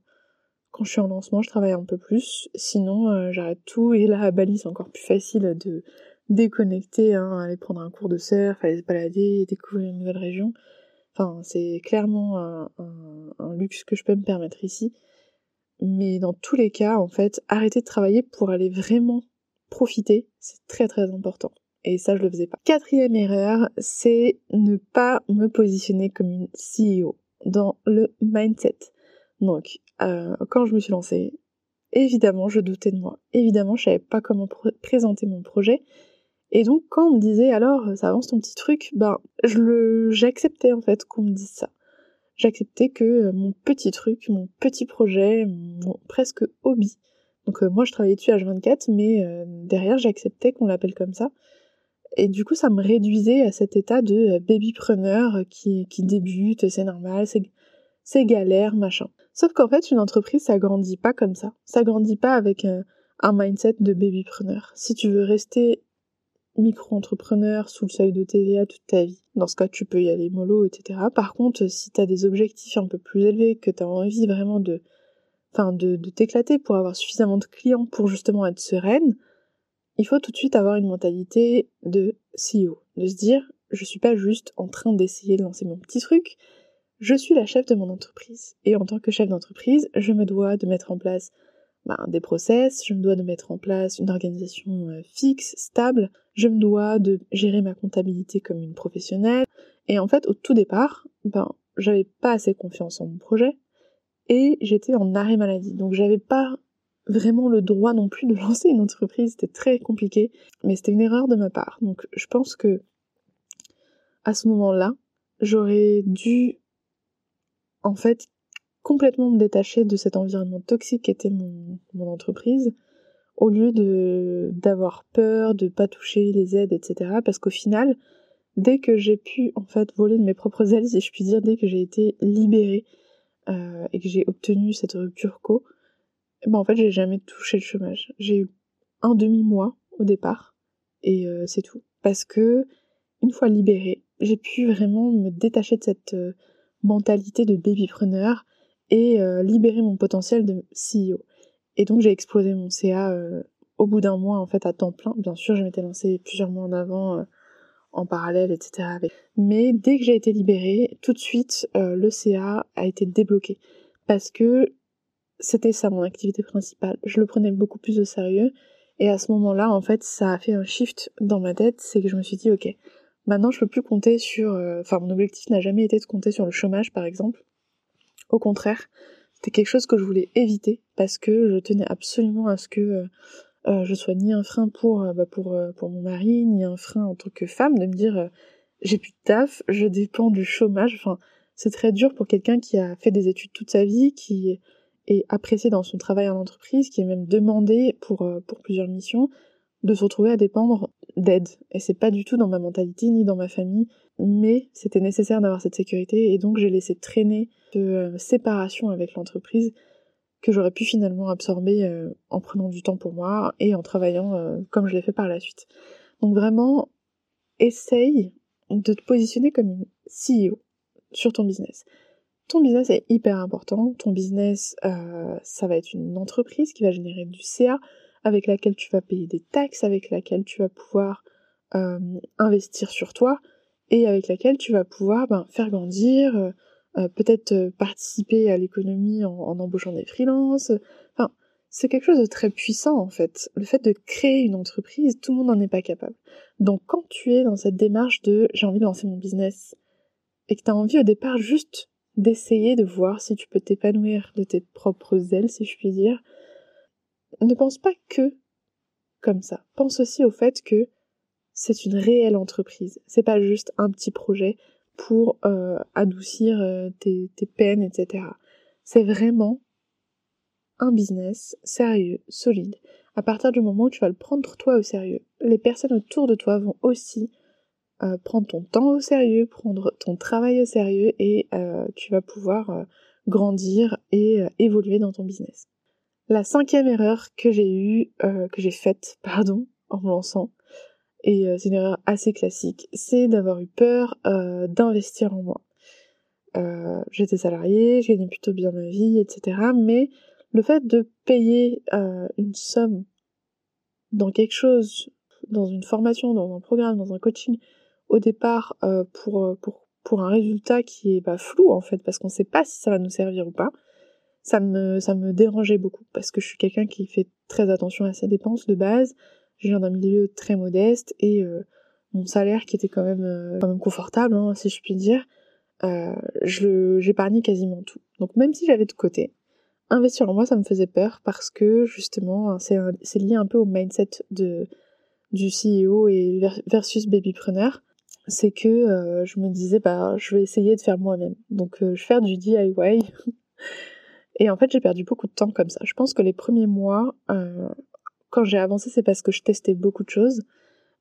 quand 0.72 0.84
je 0.84 0.92
suis 0.92 1.02
en 1.02 1.08
lancement 1.08 1.44
je 1.44 1.50
travaille 1.50 1.72
un 1.72 1.84
peu 1.84 1.98
plus, 1.98 2.50
sinon 2.56 3.32
j'arrête 3.32 3.60
tout 3.64 3.94
et 3.94 4.08
là 4.08 4.22
à 4.22 4.32
Bali 4.32 4.58
c'est 4.58 4.68
encore 4.68 4.90
plus 4.90 5.04
facile 5.04 5.56
de 5.56 5.84
déconnecter, 6.30 7.14
hein, 7.14 7.38
aller 7.38 7.58
prendre 7.58 7.82
un 7.82 7.92
cours 7.92 8.10
de 8.10 8.18
surf, 8.18 8.58
aller 8.64 8.80
se 8.80 8.84
balader, 8.84 9.46
découvrir 9.48 9.90
une 9.90 10.00
nouvelle 10.00 10.18
région. 10.18 10.52
Enfin, 11.20 11.42
c'est 11.42 11.82
clairement 11.84 12.38
un, 12.38 13.56
luxe 13.56 13.84
que 13.84 13.96
je 13.96 14.04
peux 14.04 14.14
me 14.14 14.24
permettre 14.24 14.64
ici. 14.64 14.94
Mais 15.82 16.20
dans 16.20 16.34
tous 16.34 16.56
les 16.56 16.70
cas, 16.70 16.98
en 16.98 17.08
fait, 17.08 17.42
arrêter 17.48 17.80
de 17.80 17.86
travailler 17.86 18.22
pour 18.22 18.52
aller 18.52 18.70
vraiment 18.70 19.24
profiter, 19.72 20.28
c'est 20.40 20.60
très 20.68 20.88
très 20.88 21.12
important. 21.12 21.52
Et 21.84 21.98
ça, 21.98 22.16
je 22.16 22.22
le 22.22 22.30
faisais 22.30 22.46
pas. 22.46 22.60
Quatrième 22.66 23.16
erreur, 23.16 23.68
c'est 23.78 24.40
ne 24.52 24.78
pas 24.78 25.24
me 25.28 25.48
positionner 25.48 26.12
comme 26.12 26.30
une 26.30 26.50
CEO 26.54 27.18
dans 27.46 27.80
le 27.86 28.16
mindset. 28.22 28.78
Donc, 29.42 29.80
euh, 30.02 30.36
quand 30.50 30.66
je 30.66 30.76
me 30.76 30.80
suis 30.80 30.92
lancée, 30.92 31.34
évidemment, 31.94 32.48
je 32.48 32.60
doutais 32.60 32.92
de 32.92 33.00
moi. 33.00 33.20
Évidemment, 33.34 33.76
je 33.76 33.86
savais 33.86 34.00
pas 34.00 34.22
comment 34.22 34.48
présenter 34.84 35.26
mon 35.26 35.42
projet. 35.42 35.84
Et 36.52 36.64
donc 36.64 36.84
quand 36.90 37.10
on 37.10 37.16
me 37.16 37.20
disait 37.20 37.52
alors 37.52 37.86
ça 37.96 38.10
avance 38.10 38.28
ton 38.28 38.40
petit 38.40 38.56
truc, 38.56 38.92
ben 38.96 39.18
je 39.44 39.60
le 39.60 40.12
j'acceptais 40.12 40.72
en 40.72 40.82
fait 40.82 41.06
qu'on 41.06 41.24
me 41.24 41.34
dise 41.34 41.52
ça. 41.52 41.70
J'acceptais 42.36 42.90
que 42.90 43.04
euh, 43.04 43.32
mon 43.34 43.52
petit 43.52 43.92
truc, 43.92 44.30
mon 44.30 44.48
petit 44.60 44.86
projet, 44.86 45.46
mon 45.46 46.00
presque 46.08 46.44
hobby. 46.64 46.98
Donc 47.46 47.64
euh, 47.64 47.70
moi 47.70 47.84
je 47.84 47.92
travaillais 47.92 48.16
dessus 48.16 48.32
H24 48.32 48.94
mais 48.94 49.26
euh, 49.26 49.46
derrière 49.48 49.98
j'acceptais 49.98 50.54
qu'on 50.54 50.68
l'appelle 50.68 50.94
comme 50.94 51.14
ça. 51.14 51.32
Et 52.16 52.30
du 52.30 52.46
coup 52.46 52.56
ça 52.56 52.70
me 52.70 52.82
réduisait 52.82 53.42
à 53.42 53.52
cet 53.52 53.76
état 53.76 54.02
de 54.02 54.40
babypreneur 54.40 55.42
qui, 55.50 55.88
qui 55.88 56.04
débute, 56.04 56.70
c'est 56.70 56.84
normal, 56.86 57.28
c'est 57.28 57.42
c'est 58.04 58.24
galère, 58.24 58.74
machin. 58.74 59.10
Sauf 59.34 59.52
qu'en 59.52 59.68
fait 59.68 59.92
une 59.92 60.00
entreprise 60.00 60.44
ça 60.44 60.58
grandit 60.60 60.98
pas 60.98 61.12
comme 61.12 61.36
ça. 61.36 61.52
Ça 61.66 61.84
grandit 61.84 62.16
pas 62.16 62.36
avec 62.36 62.64
un, 62.64 62.84
un 63.20 63.34
mindset 63.34 63.76
de 63.80 63.94
babypreneur. 63.94 64.72
Si 64.76 64.94
tu 64.96 65.10
veux 65.10 65.24
rester 65.24 65.82
micro-entrepreneur 66.58 67.70
sous 67.70 67.86
le 67.86 67.90
seuil 67.90 68.12
de 68.12 68.24
TVA 68.24 68.66
toute 68.66 68.86
ta 68.88 69.04
vie. 69.06 69.24
Dans 69.36 69.48
ce 69.48 69.56
cas, 69.56 69.68
tu 69.68 69.86
peux 69.86 70.02
y 70.02 70.10
aller 70.10 70.30
mollo, 70.30 70.66
etc. 70.66 71.00
Par 71.14 71.34
contre, 71.34 71.68
si 71.68 71.92
tu 71.92 72.02
as 72.02 72.06
des 72.06 72.26
objectifs 72.26 72.78
un 72.78 72.88
peu 72.88 72.98
plus 72.98 73.24
élevés, 73.24 73.56
que 73.56 73.72
tu 73.72 73.84
as 73.84 73.88
envie 73.88 74.28
vraiment 74.28 74.60
de, 74.60 74.82
enfin, 75.54 75.72
de, 75.72 75.96
de 75.96 76.10
t'éclater 76.10 76.60
pour 76.60 76.76
avoir 76.76 76.96
suffisamment 76.96 77.38
de 77.38 77.46
clients 77.46 77.86
pour 77.86 78.08
justement 78.08 78.46
être 78.46 78.60
sereine, 78.60 79.16
il 79.98 80.08
faut 80.08 80.20
tout 80.20 80.32
de 80.32 80.38
suite 80.38 80.56
avoir 80.56 80.76
une 80.76 80.88
mentalité 80.88 81.70
de 81.84 82.16
CEO. 82.36 82.82
De 82.98 83.08
se 83.08 83.16
dire, 83.16 83.42
je 83.72 83.84
suis 83.84 84.00
pas 84.00 84.16
juste 84.16 84.54
en 84.58 84.68
train 84.68 84.94
d'essayer 84.94 85.38
de 85.38 85.44
lancer 85.44 85.66
mon 85.66 85.78
petit 85.78 86.00
truc, 86.00 86.38
je 87.00 87.16
suis 87.16 87.36
la 87.36 87.46
chef 87.46 87.66
de 87.66 87.76
mon 87.76 87.90
entreprise. 87.90 88.56
Et 88.66 88.76
en 88.76 88.86
tant 88.86 89.00
que 89.00 89.12
chef 89.12 89.30
d'entreprise, 89.30 89.90
je 89.96 90.14
me 90.14 90.26
dois 90.26 90.58
de 90.58 90.66
mettre 90.66 90.92
en 90.92 90.98
place 90.98 91.32
ben, 91.86 91.98
des 92.08 92.20
process, 92.20 92.86
je 92.86 92.94
me 92.94 93.02
dois 93.02 93.16
de 93.16 93.24
mettre 93.24 93.52
en 93.52 93.58
place 93.58 94.00
une 94.00 94.10
organisation 94.10 94.90
euh, 94.90 95.02
fixe, 95.04 95.54
stable, 95.58 96.12
je 96.34 96.48
me 96.48 96.60
dois 96.60 97.00
de 97.00 97.20
gérer 97.32 97.62
ma 97.62 97.74
comptabilité 97.74 98.42
comme 98.42 98.62
une 98.62 98.74
professionnelle. 98.74 99.46
Et 99.88 100.00
en 100.00 100.08
fait, 100.08 100.28
au 100.28 100.34
tout 100.34 100.54
départ, 100.54 101.08
ben, 101.24 101.54
j'avais 101.78 102.04
pas 102.22 102.34
assez 102.34 102.54
confiance 102.54 103.00
en 103.02 103.08
mon 103.08 103.18
projet 103.18 103.58
et 104.30 104.58
j'étais 104.62 104.96
en 104.96 105.16
arrêt 105.16 105.38
maladie. 105.38 105.74
Donc 105.74 105.94
j'avais 105.94 106.18
pas 106.18 106.58
vraiment 107.08 107.48
le 107.48 107.62
droit 107.62 107.94
non 107.94 108.10
plus 108.10 108.28
de 108.28 108.36
lancer 108.36 108.70
une 108.70 108.82
entreprise, 108.82 109.32
c'était 109.32 109.48
très 109.48 109.80
compliqué, 109.80 110.32
mais 110.64 110.76
c'était 110.76 110.92
une 110.92 111.02
erreur 111.02 111.28
de 111.28 111.36
ma 111.36 111.50
part. 111.50 111.78
Donc 111.82 112.08
je 112.14 112.28
pense 112.28 112.56
que 112.56 112.82
à 114.24 114.34
ce 114.34 114.48
moment-là, 114.50 114.94
j'aurais 115.40 116.04
dû 116.06 116.60
en 117.84 117.96
fait 117.96 118.28
complètement 118.88 119.30
me 119.30 119.38
détacher 119.38 119.84
de 119.84 119.98
cet 119.98 120.16
environnement 120.16 120.62
toxique 120.62 121.04
qu'était 121.04 121.30
mon, 121.30 121.78
mon 121.94 122.08
entreprise, 122.08 122.72
au 123.36 123.50
lieu 123.50 123.74
de 123.74 124.50
d'avoir 124.54 125.04
peur, 125.12 125.56
de 125.56 125.68
pas 125.68 125.90
toucher 125.90 126.32
les 126.32 126.56
aides, 126.56 126.72
etc. 126.72 127.16
Parce 127.26 127.38
qu'au 127.38 127.50
final, 127.50 127.98
dès 128.56 128.80
que 128.80 128.96
j'ai 128.96 129.18
pu 129.18 129.52
en 129.56 129.66
fait 129.66 129.94
voler 129.98 130.18
de 130.18 130.24
mes 130.24 130.34
propres 130.34 130.74
ailes, 130.74 130.88
si 130.88 131.02
je 131.02 131.12
puis 131.12 131.26
dire, 131.26 131.42
dès 131.42 131.58
que 131.58 131.68
j'ai 131.68 131.82
été 131.82 132.16
libérée 132.22 132.86
euh, 133.50 133.86
et 133.92 134.00
que 134.00 134.08
j'ai 134.08 134.24
obtenu 134.26 134.72
cette 134.72 134.94
rupture 134.94 135.42
co, 135.42 135.66
ben 136.46 136.58
en 136.58 136.64
fait 136.64 136.78
j'ai 136.78 136.90
jamais 136.90 137.20
touché 137.20 137.58
le 137.58 137.64
chômage. 137.64 138.14
J'ai 138.20 138.38
eu 138.38 138.50
un 139.02 139.16
demi 139.16 139.44
mois 139.44 139.76
au 140.00 140.06
départ 140.06 140.56
et 141.04 141.28
euh, 141.28 141.46
c'est 141.46 141.62
tout. 141.62 141.84
Parce 142.04 142.24
que 142.24 142.66
une 143.22 143.34
fois 143.34 143.50
libérée, 143.50 144.06
j'ai 144.22 144.38
pu 144.38 144.66
vraiment 144.66 145.12
me 145.12 145.30
détacher 145.30 145.76
de 145.76 145.84
cette 145.84 146.14
euh, 146.14 146.32
mentalité 146.84 147.44
de 147.44 147.58
babypreneur 147.58 148.46
et 148.90 149.22
euh, 149.22 149.44
libérer 149.44 149.82
mon 149.82 149.98
potentiel 149.98 150.46
de 150.46 150.66
CEO. 150.72 151.24
Et 151.76 151.86
donc 151.86 152.02
j'ai 152.02 152.12
explosé 152.12 152.54
mon 152.54 152.70
CA 152.70 153.12
euh, 153.12 153.44
au 153.78 153.88
bout 153.88 154.02
d'un 154.02 154.18
mois 154.18 154.40
en 154.40 154.48
fait 154.48 154.66
à 154.66 154.74
temps 154.74 154.92
plein. 154.92 155.14
Bien 155.18 155.36
sûr, 155.36 155.56
je 155.56 155.64
m'étais 155.64 155.82
lancée 155.82 156.22
plusieurs 156.24 156.50
mois 156.50 156.64
en 156.64 156.72
avant 156.72 157.20
euh, 157.20 157.24
en 157.92 158.06
parallèle, 158.06 158.52
etc. 158.52 158.88
Mais 159.38 159.74
dès 159.74 159.98
que 159.98 160.04
j'ai 160.04 160.16
été 160.16 160.32
libérée, 160.32 160.98
tout 161.02 161.14
de 161.14 161.18
suite 161.18 161.68
le 161.74 162.10
CA 162.10 162.66
a 162.76 162.86
été 162.86 163.06
débloqué 163.06 163.58
parce 164.06 164.30
que 164.30 164.74
c'était 165.40 165.72
ça 165.72 165.90
mon 165.90 166.02
activité 166.02 166.44
principale. 166.44 166.98
Je 167.06 167.20
le 167.20 167.26
prenais 167.26 167.52
beaucoup 167.52 167.80
plus 167.80 168.00
au 168.00 168.06
sérieux 168.06 168.52
et 169.00 169.10
à 169.10 169.18
ce 169.18 169.32
moment-là, 169.32 169.72
en 169.72 169.82
fait, 169.82 170.04
ça 170.04 170.34
a 170.34 170.40
fait 170.40 170.54
un 170.54 170.64
shift 170.64 171.12
dans 171.22 171.40
ma 171.40 171.54
tête, 171.54 171.80
c'est 171.80 172.02
que 172.02 172.08
je 172.08 172.16
me 172.16 172.24
suis 172.24 172.38
dit 172.38 172.52
ok, 172.52 172.68
maintenant 173.26 173.52
je 173.52 173.60
peux 173.60 173.68
plus 173.68 173.82
compter 173.82 174.18
sur. 174.20 174.52
Enfin, 174.80 175.00
mon 175.00 175.10
objectif 175.10 175.50
n'a 175.50 175.62
jamais 175.62 175.86
été 175.86 175.98
de 175.98 176.06
compter 176.06 176.32
sur 176.32 176.46
le 176.46 176.52
chômage, 176.52 176.94
par 176.94 177.06
exemple 177.06 177.47
au 178.30 178.40
contraire, 178.40 178.88
c'était 179.34 179.52
quelque 179.52 179.68
chose 179.68 179.86
que 179.86 179.98
je 179.98 180.04
voulais 180.04 180.32
éviter 180.36 180.82
parce 180.96 181.18
que 181.18 181.50
je 181.50 181.60
tenais 181.60 181.86
absolument 181.88 182.48
à 182.48 182.58
ce 182.58 182.68
que 182.68 182.82
euh, 182.82 183.08
euh, 183.68 183.84
je 183.84 183.94
sois 183.94 184.16
ni 184.16 184.34
un 184.34 184.44
frein 184.44 184.68
pour 184.68 185.04
euh, 185.04 185.14
bah, 185.14 185.26
pour 185.26 185.90
mon 185.90 186.02
mari, 186.02 186.46
ni 186.46 186.64
un 186.64 186.78
frein 186.78 187.06
en 187.06 187.16
tant 187.16 187.30
que 187.30 187.46
femme 187.46 187.78
de 187.78 187.86
me 187.86 187.94
dire 187.94 188.30
j'ai 188.82 188.98
plus 188.98 189.12
de 189.12 189.18
taf, 189.24 189.62
je 189.68 189.86
dépends 189.86 190.32
du 190.32 190.44
chômage. 190.44 190.96
Enfin, 190.96 191.20
c'est 191.56 191.72
très 191.72 191.92
dur 191.92 192.14
pour 192.16 192.28
quelqu'un 192.28 192.60
qui 192.60 192.78
a 192.78 192.96
fait 192.96 193.12
des 193.12 193.28
études 193.28 193.52
toute 193.54 193.70
sa 193.70 193.86
vie, 193.86 194.14
qui 194.14 194.60
est 195.08 195.26
apprécié 195.30 195.70
dans 195.70 195.84
son 195.84 195.98
travail 195.98 196.30
en 196.30 196.40
entreprise, 196.40 196.90
qui 196.90 197.02
est 197.02 197.06
même 197.06 197.26
demandé 197.26 197.98
pour 198.02 198.28
plusieurs 198.64 198.88
missions, 198.88 199.30
de 199.84 199.94
se 199.94 200.04
retrouver 200.04 200.32
à 200.32 200.38
dépendre 200.38 200.90
d'aide. 201.16 201.48
Et 201.72 201.80
c'est 201.80 201.94
pas 201.94 202.12
du 202.12 202.26
tout 202.26 202.38
dans 202.38 202.48
ma 202.48 202.60
mentalité 202.60 203.10
ni 203.10 203.26
dans 203.26 203.36
ma 203.36 203.48
famille, 203.48 203.88
mais 204.20 204.70
c'était 204.74 205.00
nécessaire 205.00 205.42
d'avoir 205.42 205.62
cette 205.62 205.76
sécurité 205.76 206.34
et 206.34 206.38
donc 206.38 206.58
j'ai 206.58 206.70
laissé 206.70 206.96
traîner 206.96 207.50
de 207.74 207.82
euh, 207.82 208.18
séparation 208.18 208.90
avec 208.90 209.14
l'entreprise 209.14 209.74
que 210.42 210.52
j'aurais 210.52 210.72
pu 210.72 210.86
finalement 210.86 211.30
absorber 211.30 211.84
euh, 211.84 212.10
en 212.30 212.40
prenant 212.40 212.70
du 212.70 212.82
temps 212.84 212.98
pour 212.98 213.14
moi 213.14 213.54
et 213.60 213.76
en 213.76 213.82
travaillant 213.82 214.34
euh, 214.34 214.60
comme 214.70 214.88
je 214.88 214.96
l'ai 214.96 215.02
fait 215.02 215.12
par 215.12 215.28
la 215.28 215.40
suite. 215.40 215.68
Donc 216.22 216.36
vraiment, 216.36 216.90
essaye 217.60 218.34
de 218.70 218.94
te 218.94 219.04
positionner 219.04 219.52
comme 219.52 219.70
une 219.70 219.86
CEO 220.08 220.60
sur 221.12 221.34
ton 221.34 221.44
business. 221.44 221.86
Ton 222.48 222.62
business 222.62 222.90
est 222.90 223.06
hyper 223.10 223.38
important. 223.38 223.94
Ton 223.98 224.12
business, 224.12 224.76
ça 224.82 225.68
va 225.68 225.76
être 225.76 225.94
une 225.94 226.18
entreprise 226.18 226.72
qui 226.72 226.84
va 226.84 226.92
générer 226.92 227.26
du 227.26 227.42
CA, 227.42 227.78
avec 228.28 228.46
laquelle 228.48 228.76
tu 228.76 228.90
vas 228.92 229.02
payer 229.02 229.26
des 229.26 229.40
taxes, 229.40 229.84
avec 229.84 230.10
laquelle 230.10 230.44
tu 230.44 230.62
vas 230.62 230.70
pouvoir 230.70 231.24
euh, 231.76 232.00
investir 232.38 232.90
sur 232.90 233.14
toi 233.14 233.40
et 233.90 234.06
avec 234.06 234.28
laquelle 234.28 234.58
tu 234.58 234.74
vas 234.74 234.84
pouvoir 234.84 235.28
ben, 235.28 235.48
faire 235.50 235.70
grandir, 235.70 236.36
euh, 236.36 236.52
euh, 236.98 237.08
peut-être 237.08 237.70
participer 237.78 238.52
à 238.52 238.58
l'économie 238.58 239.24
en, 239.24 239.38
embauchant 239.38 239.94
des 239.94 240.06
freelances. 240.06 240.72
Enfin, 241.14 241.32
c'est 241.70 241.88
quelque 241.88 242.04
chose 242.04 242.20
de 242.20 242.26
très 242.26 242.50
puissant 242.50 242.98
en 243.00 243.10
fait. 243.10 243.50
Le 243.56 243.64
fait 243.64 243.84
de 243.84 243.94
créer 244.06 244.42
une 244.42 244.56
entreprise, 244.56 245.20
tout 245.22 245.32
le 245.32 245.38
monde 245.38 245.48
n'en 245.48 245.62
est 245.62 245.70
pas 245.70 245.82
capable. 245.82 246.16
Donc 246.60 246.82
quand 246.86 247.06
tu 247.10 247.34
es 247.34 247.44
dans 247.44 247.56
cette 247.56 247.76
démarche 247.76 248.22
de 248.24 248.50
j'ai 248.54 248.66
envie 248.66 248.80
de 248.80 248.86
lancer 248.86 249.08
mon 249.08 249.18
business 249.18 249.76
et 250.50 250.56
que 250.56 250.64
tu 250.64 250.72
as 250.72 250.76
envie 250.76 251.00
au 251.00 251.04
départ 251.04 251.38
juste 251.38 251.90
d'essayer 252.18 252.76
de 252.76 252.84
voir 252.84 253.22
si 253.22 253.36
tu 253.36 253.48
peux 253.48 253.62
t'épanouir 253.62 254.34
de 254.36 254.44
tes 254.44 254.62
propres 254.62 255.34
ailes, 255.34 255.50
si 255.50 255.66
je 255.66 255.78
puis 255.78 255.92
dire, 255.92 256.22
ne 257.46 257.54
pense 257.54 257.78
pas 257.78 257.94
que 258.10 258.36
comme 259.22 259.42
ça. 259.42 259.64
Pense 259.76 260.00
aussi 260.00 260.24
au 260.24 260.32
fait 260.32 260.62
que 260.62 260.88
c'est 261.54 261.86
une 261.86 261.96
réelle 261.96 262.36
entreprise. 262.36 263.02
C'est 263.08 263.24
pas 263.24 263.42
juste 263.42 263.74
un 263.78 263.90
petit 263.90 264.12
projet 264.12 264.58
pour 264.96 265.38
euh, 265.46 265.80
adoucir 265.96 266.60
euh, 266.60 266.90
tes, 267.00 267.30
peines, 267.56 267.84
etc. 267.84 268.26
C'est 268.84 269.04
vraiment 269.04 269.62
un 270.80 270.92
business 270.92 271.58
sérieux, 271.64 272.20
solide. 272.28 272.76
À 273.16 273.24
partir 273.24 273.52
du 273.52 273.62
moment 273.62 273.86
où 273.86 273.90
tu 273.90 274.00
vas 274.00 274.10
le 274.10 274.16
prendre 274.16 274.56
toi 274.58 274.78
au 274.78 274.84
sérieux, 274.84 275.22
les 275.42 275.58
personnes 275.58 275.94
autour 275.94 276.28
de 276.28 276.36
toi 276.36 276.60
vont 276.60 276.76
aussi 276.84 277.32
euh, 278.04 278.18
prendre 278.24 278.46
ton 278.46 278.62
temps 278.62 278.92
au 278.92 279.00
sérieux, 279.00 279.48
prendre 279.48 279.92
ton 280.00 280.16
travail 280.16 280.62
au 280.62 280.66
sérieux 280.66 281.14
et 281.18 281.50
tu 281.96 282.12
vas 282.12 282.22
pouvoir 282.22 282.86
grandir 283.28 283.98
et 284.12 284.44
évoluer 284.60 285.00
dans 285.00 285.12
ton 285.12 285.24
business. 285.24 285.68
La 286.30 286.44
cinquième 286.44 286.88
erreur 286.88 287.30
que 287.38 287.52
j'ai 287.52 287.72
eue, 287.72 288.12
euh, 288.26 288.50
que 288.50 288.62
j'ai 288.62 288.72
faite, 288.72 289.18
pardon, 289.24 289.66
en 289.90 290.02
me 290.02 290.10
lançant, 290.10 290.52
et 291.24 291.48
euh, 291.48 291.58
c'est 291.58 291.70
une 291.70 291.76
erreur 291.76 292.00
assez 292.06 292.34
classique, 292.34 292.90
c'est 292.92 293.28
d'avoir 293.28 293.60
eu 293.60 293.68
peur 293.68 294.18
euh, 294.26 294.68
d'investir 294.68 295.34
en 295.34 295.44
moi. 295.44 295.62
J'étais 297.12 297.38
salariée, 297.38 298.02
je 298.02 298.12
gagnais 298.12 298.28
plutôt 298.28 298.52
bien 298.52 298.72
ma 298.72 298.88
vie, 298.88 299.20
etc. 299.20 299.60
Mais 299.76 300.10
le 300.54 300.64
fait 300.64 300.84
de 300.88 301.08
payer 301.24 301.84
une 302.38 302.56
somme 302.56 303.06
dans 304.12 304.32
quelque 304.32 304.54
chose, 304.54 305.12
dans 305.52 305.68
une 305.68 305.84
formation, 305.84 306.34
dans 306.34 306.56
un 306.56 306.60
programme, 306.60 306.98
dans 306.98 307.14
un 307.14 307.20
coaching, 307.20 307.60
au 308.10 308.18
départ 308.18 308.76
pour, 309.14 309.56
un 310.20 310.30
résultat 310.30 310.82
qui 310.82 311.18
est 311.18 311.22
bah, 311.22 311.38
flou 311.38 311.72
en 311.72 311.82
fait, 311.82 312.00
parce 312.00 312.18
qu'on 312.18 312.30
ne 312.30 312.32
sait 312.34 312.44
pas 312.44 312.66
si 312.66 312.80
ça 312.80 312.90
va 312.90 312.98
nous 312.98 313.12
servir 313.12 313.48
ou 313.48 313.52
pas, 313.52 313.70
ça 314.48 314.62
me, 314.62 315.02
ça 315.02 315.14
me 315.14 315.34
dérangeait 315.34 315.78
beaucoup 315.78 316.06
parce 316.14 316.32
que 316.32 316.40
je 316.40 316.48
suis 316.48 316.58
quelqu'un 316.58 316.88
qui 316.88 317.06
fait 317.06 317.28
très 317.50 317.70
attention 317.70 318.06
à 318.06 318.14
ses 318.14 318.30
dépenses 318.30 318.66
de 318.66 318.76
base. 318.76 319.14
Je 319.58 319.68
viens 319.68 319.82
d'un 319.82 319.90
milieu 319.90 320.32
très 320.38 320.56
modeste 320.56 321.14
et 321.20 321.44
euh, 321.44 321.64
mon 322.14 322.26
salaire 322.26 322.64
qui 322.64 322.78
était 322.78 322.88
quand 322.88 323.04
même, 323.04 323.26
euh, 323.26 323.60
quand 323.60 323.68
même 323.68 323.80
confortable, 323.80 324.36
hein, 324.36 324.54
si 324.56 324.70
je 324.70 324.80
puis 324.82 324.96
dire, 324.96 325.26
euh, 325.84 326.16
j'épargnais 326.44 327.42
quasiment 327.42 327.84
tout. 327.84 328.00
Donc 328.22 328.38
même 328.38 328.54
si 328.54 328.66
j'avais 328.66 328.86
de 328.86 328.94
côté, 328.94 329.34
investir 329.90 330.30
en 330.30 330.34
moi, 330.34 330.46
ça 330.46 330.56
me 330.56 330.64
faisait 330.64 330.88
peur 330.88 331.20
parce 331.26 331.50
que 331.50 331.86
justement, 331.86 332.52
hein, 332.52 332.58
c'est 332.60 333.20
lié 333.20 333.36
un 333.36 333.46
peu 333.46 333.58
au 333.58 333.66
mindset 333.66 334.12
de, 334.32 334.70
du 335.34 335.50
CEO 335.50 336.08
et 336.08 336.40
versus 336.68 337.08
babypreneur. 337.08 337.84
C'est 338.30 338.52
que 338.52 339.24
je 339.26 339.40
me 339.42 339.50
disais, 339.50 339.80
bah, 339.80 340.16
je 340.18 340.36
vais 340.36 340.44
essayer 340.44 340.78
de 340.78 340.82
faire 340.82 340.98
moi-même. 340.98 341.36
Donc 341.50 341.76
je 341.82 341.86
vais 341.86 341.98
faire 341.98 342.22
du 342.22 342.38
DIY. 342.38 343.02
Et 344.40 344.50
en 344.50 344.58
fait, 344.58 344.72
j'ai 344.72 344.80
perdu 344.80 345.04
beaucoup 345.04 345.28
de 345.28 345.34
temps 345.34 345.52
comme 345.52 345.70
ça. 345.70 345.80
Je 345.84 345.94
pense 345.94 346.14
que 346.14 346.22
les 346.22 346.34
premiers 346.34 346.68
mois, 346.68 347.16
euh, 347.32 347.70
quand 348.30 348.44
j'ai 348.44 348.58
avancé, 348.58 348.90
c'est 348.90 349.04
parce 349.04 349.22
que 349.22 349.32
je 349.32 349.42
testais 349.42 349.74
beaucoup 349.74 350.04
de 350.04 350.10
choses, 350.10 350.42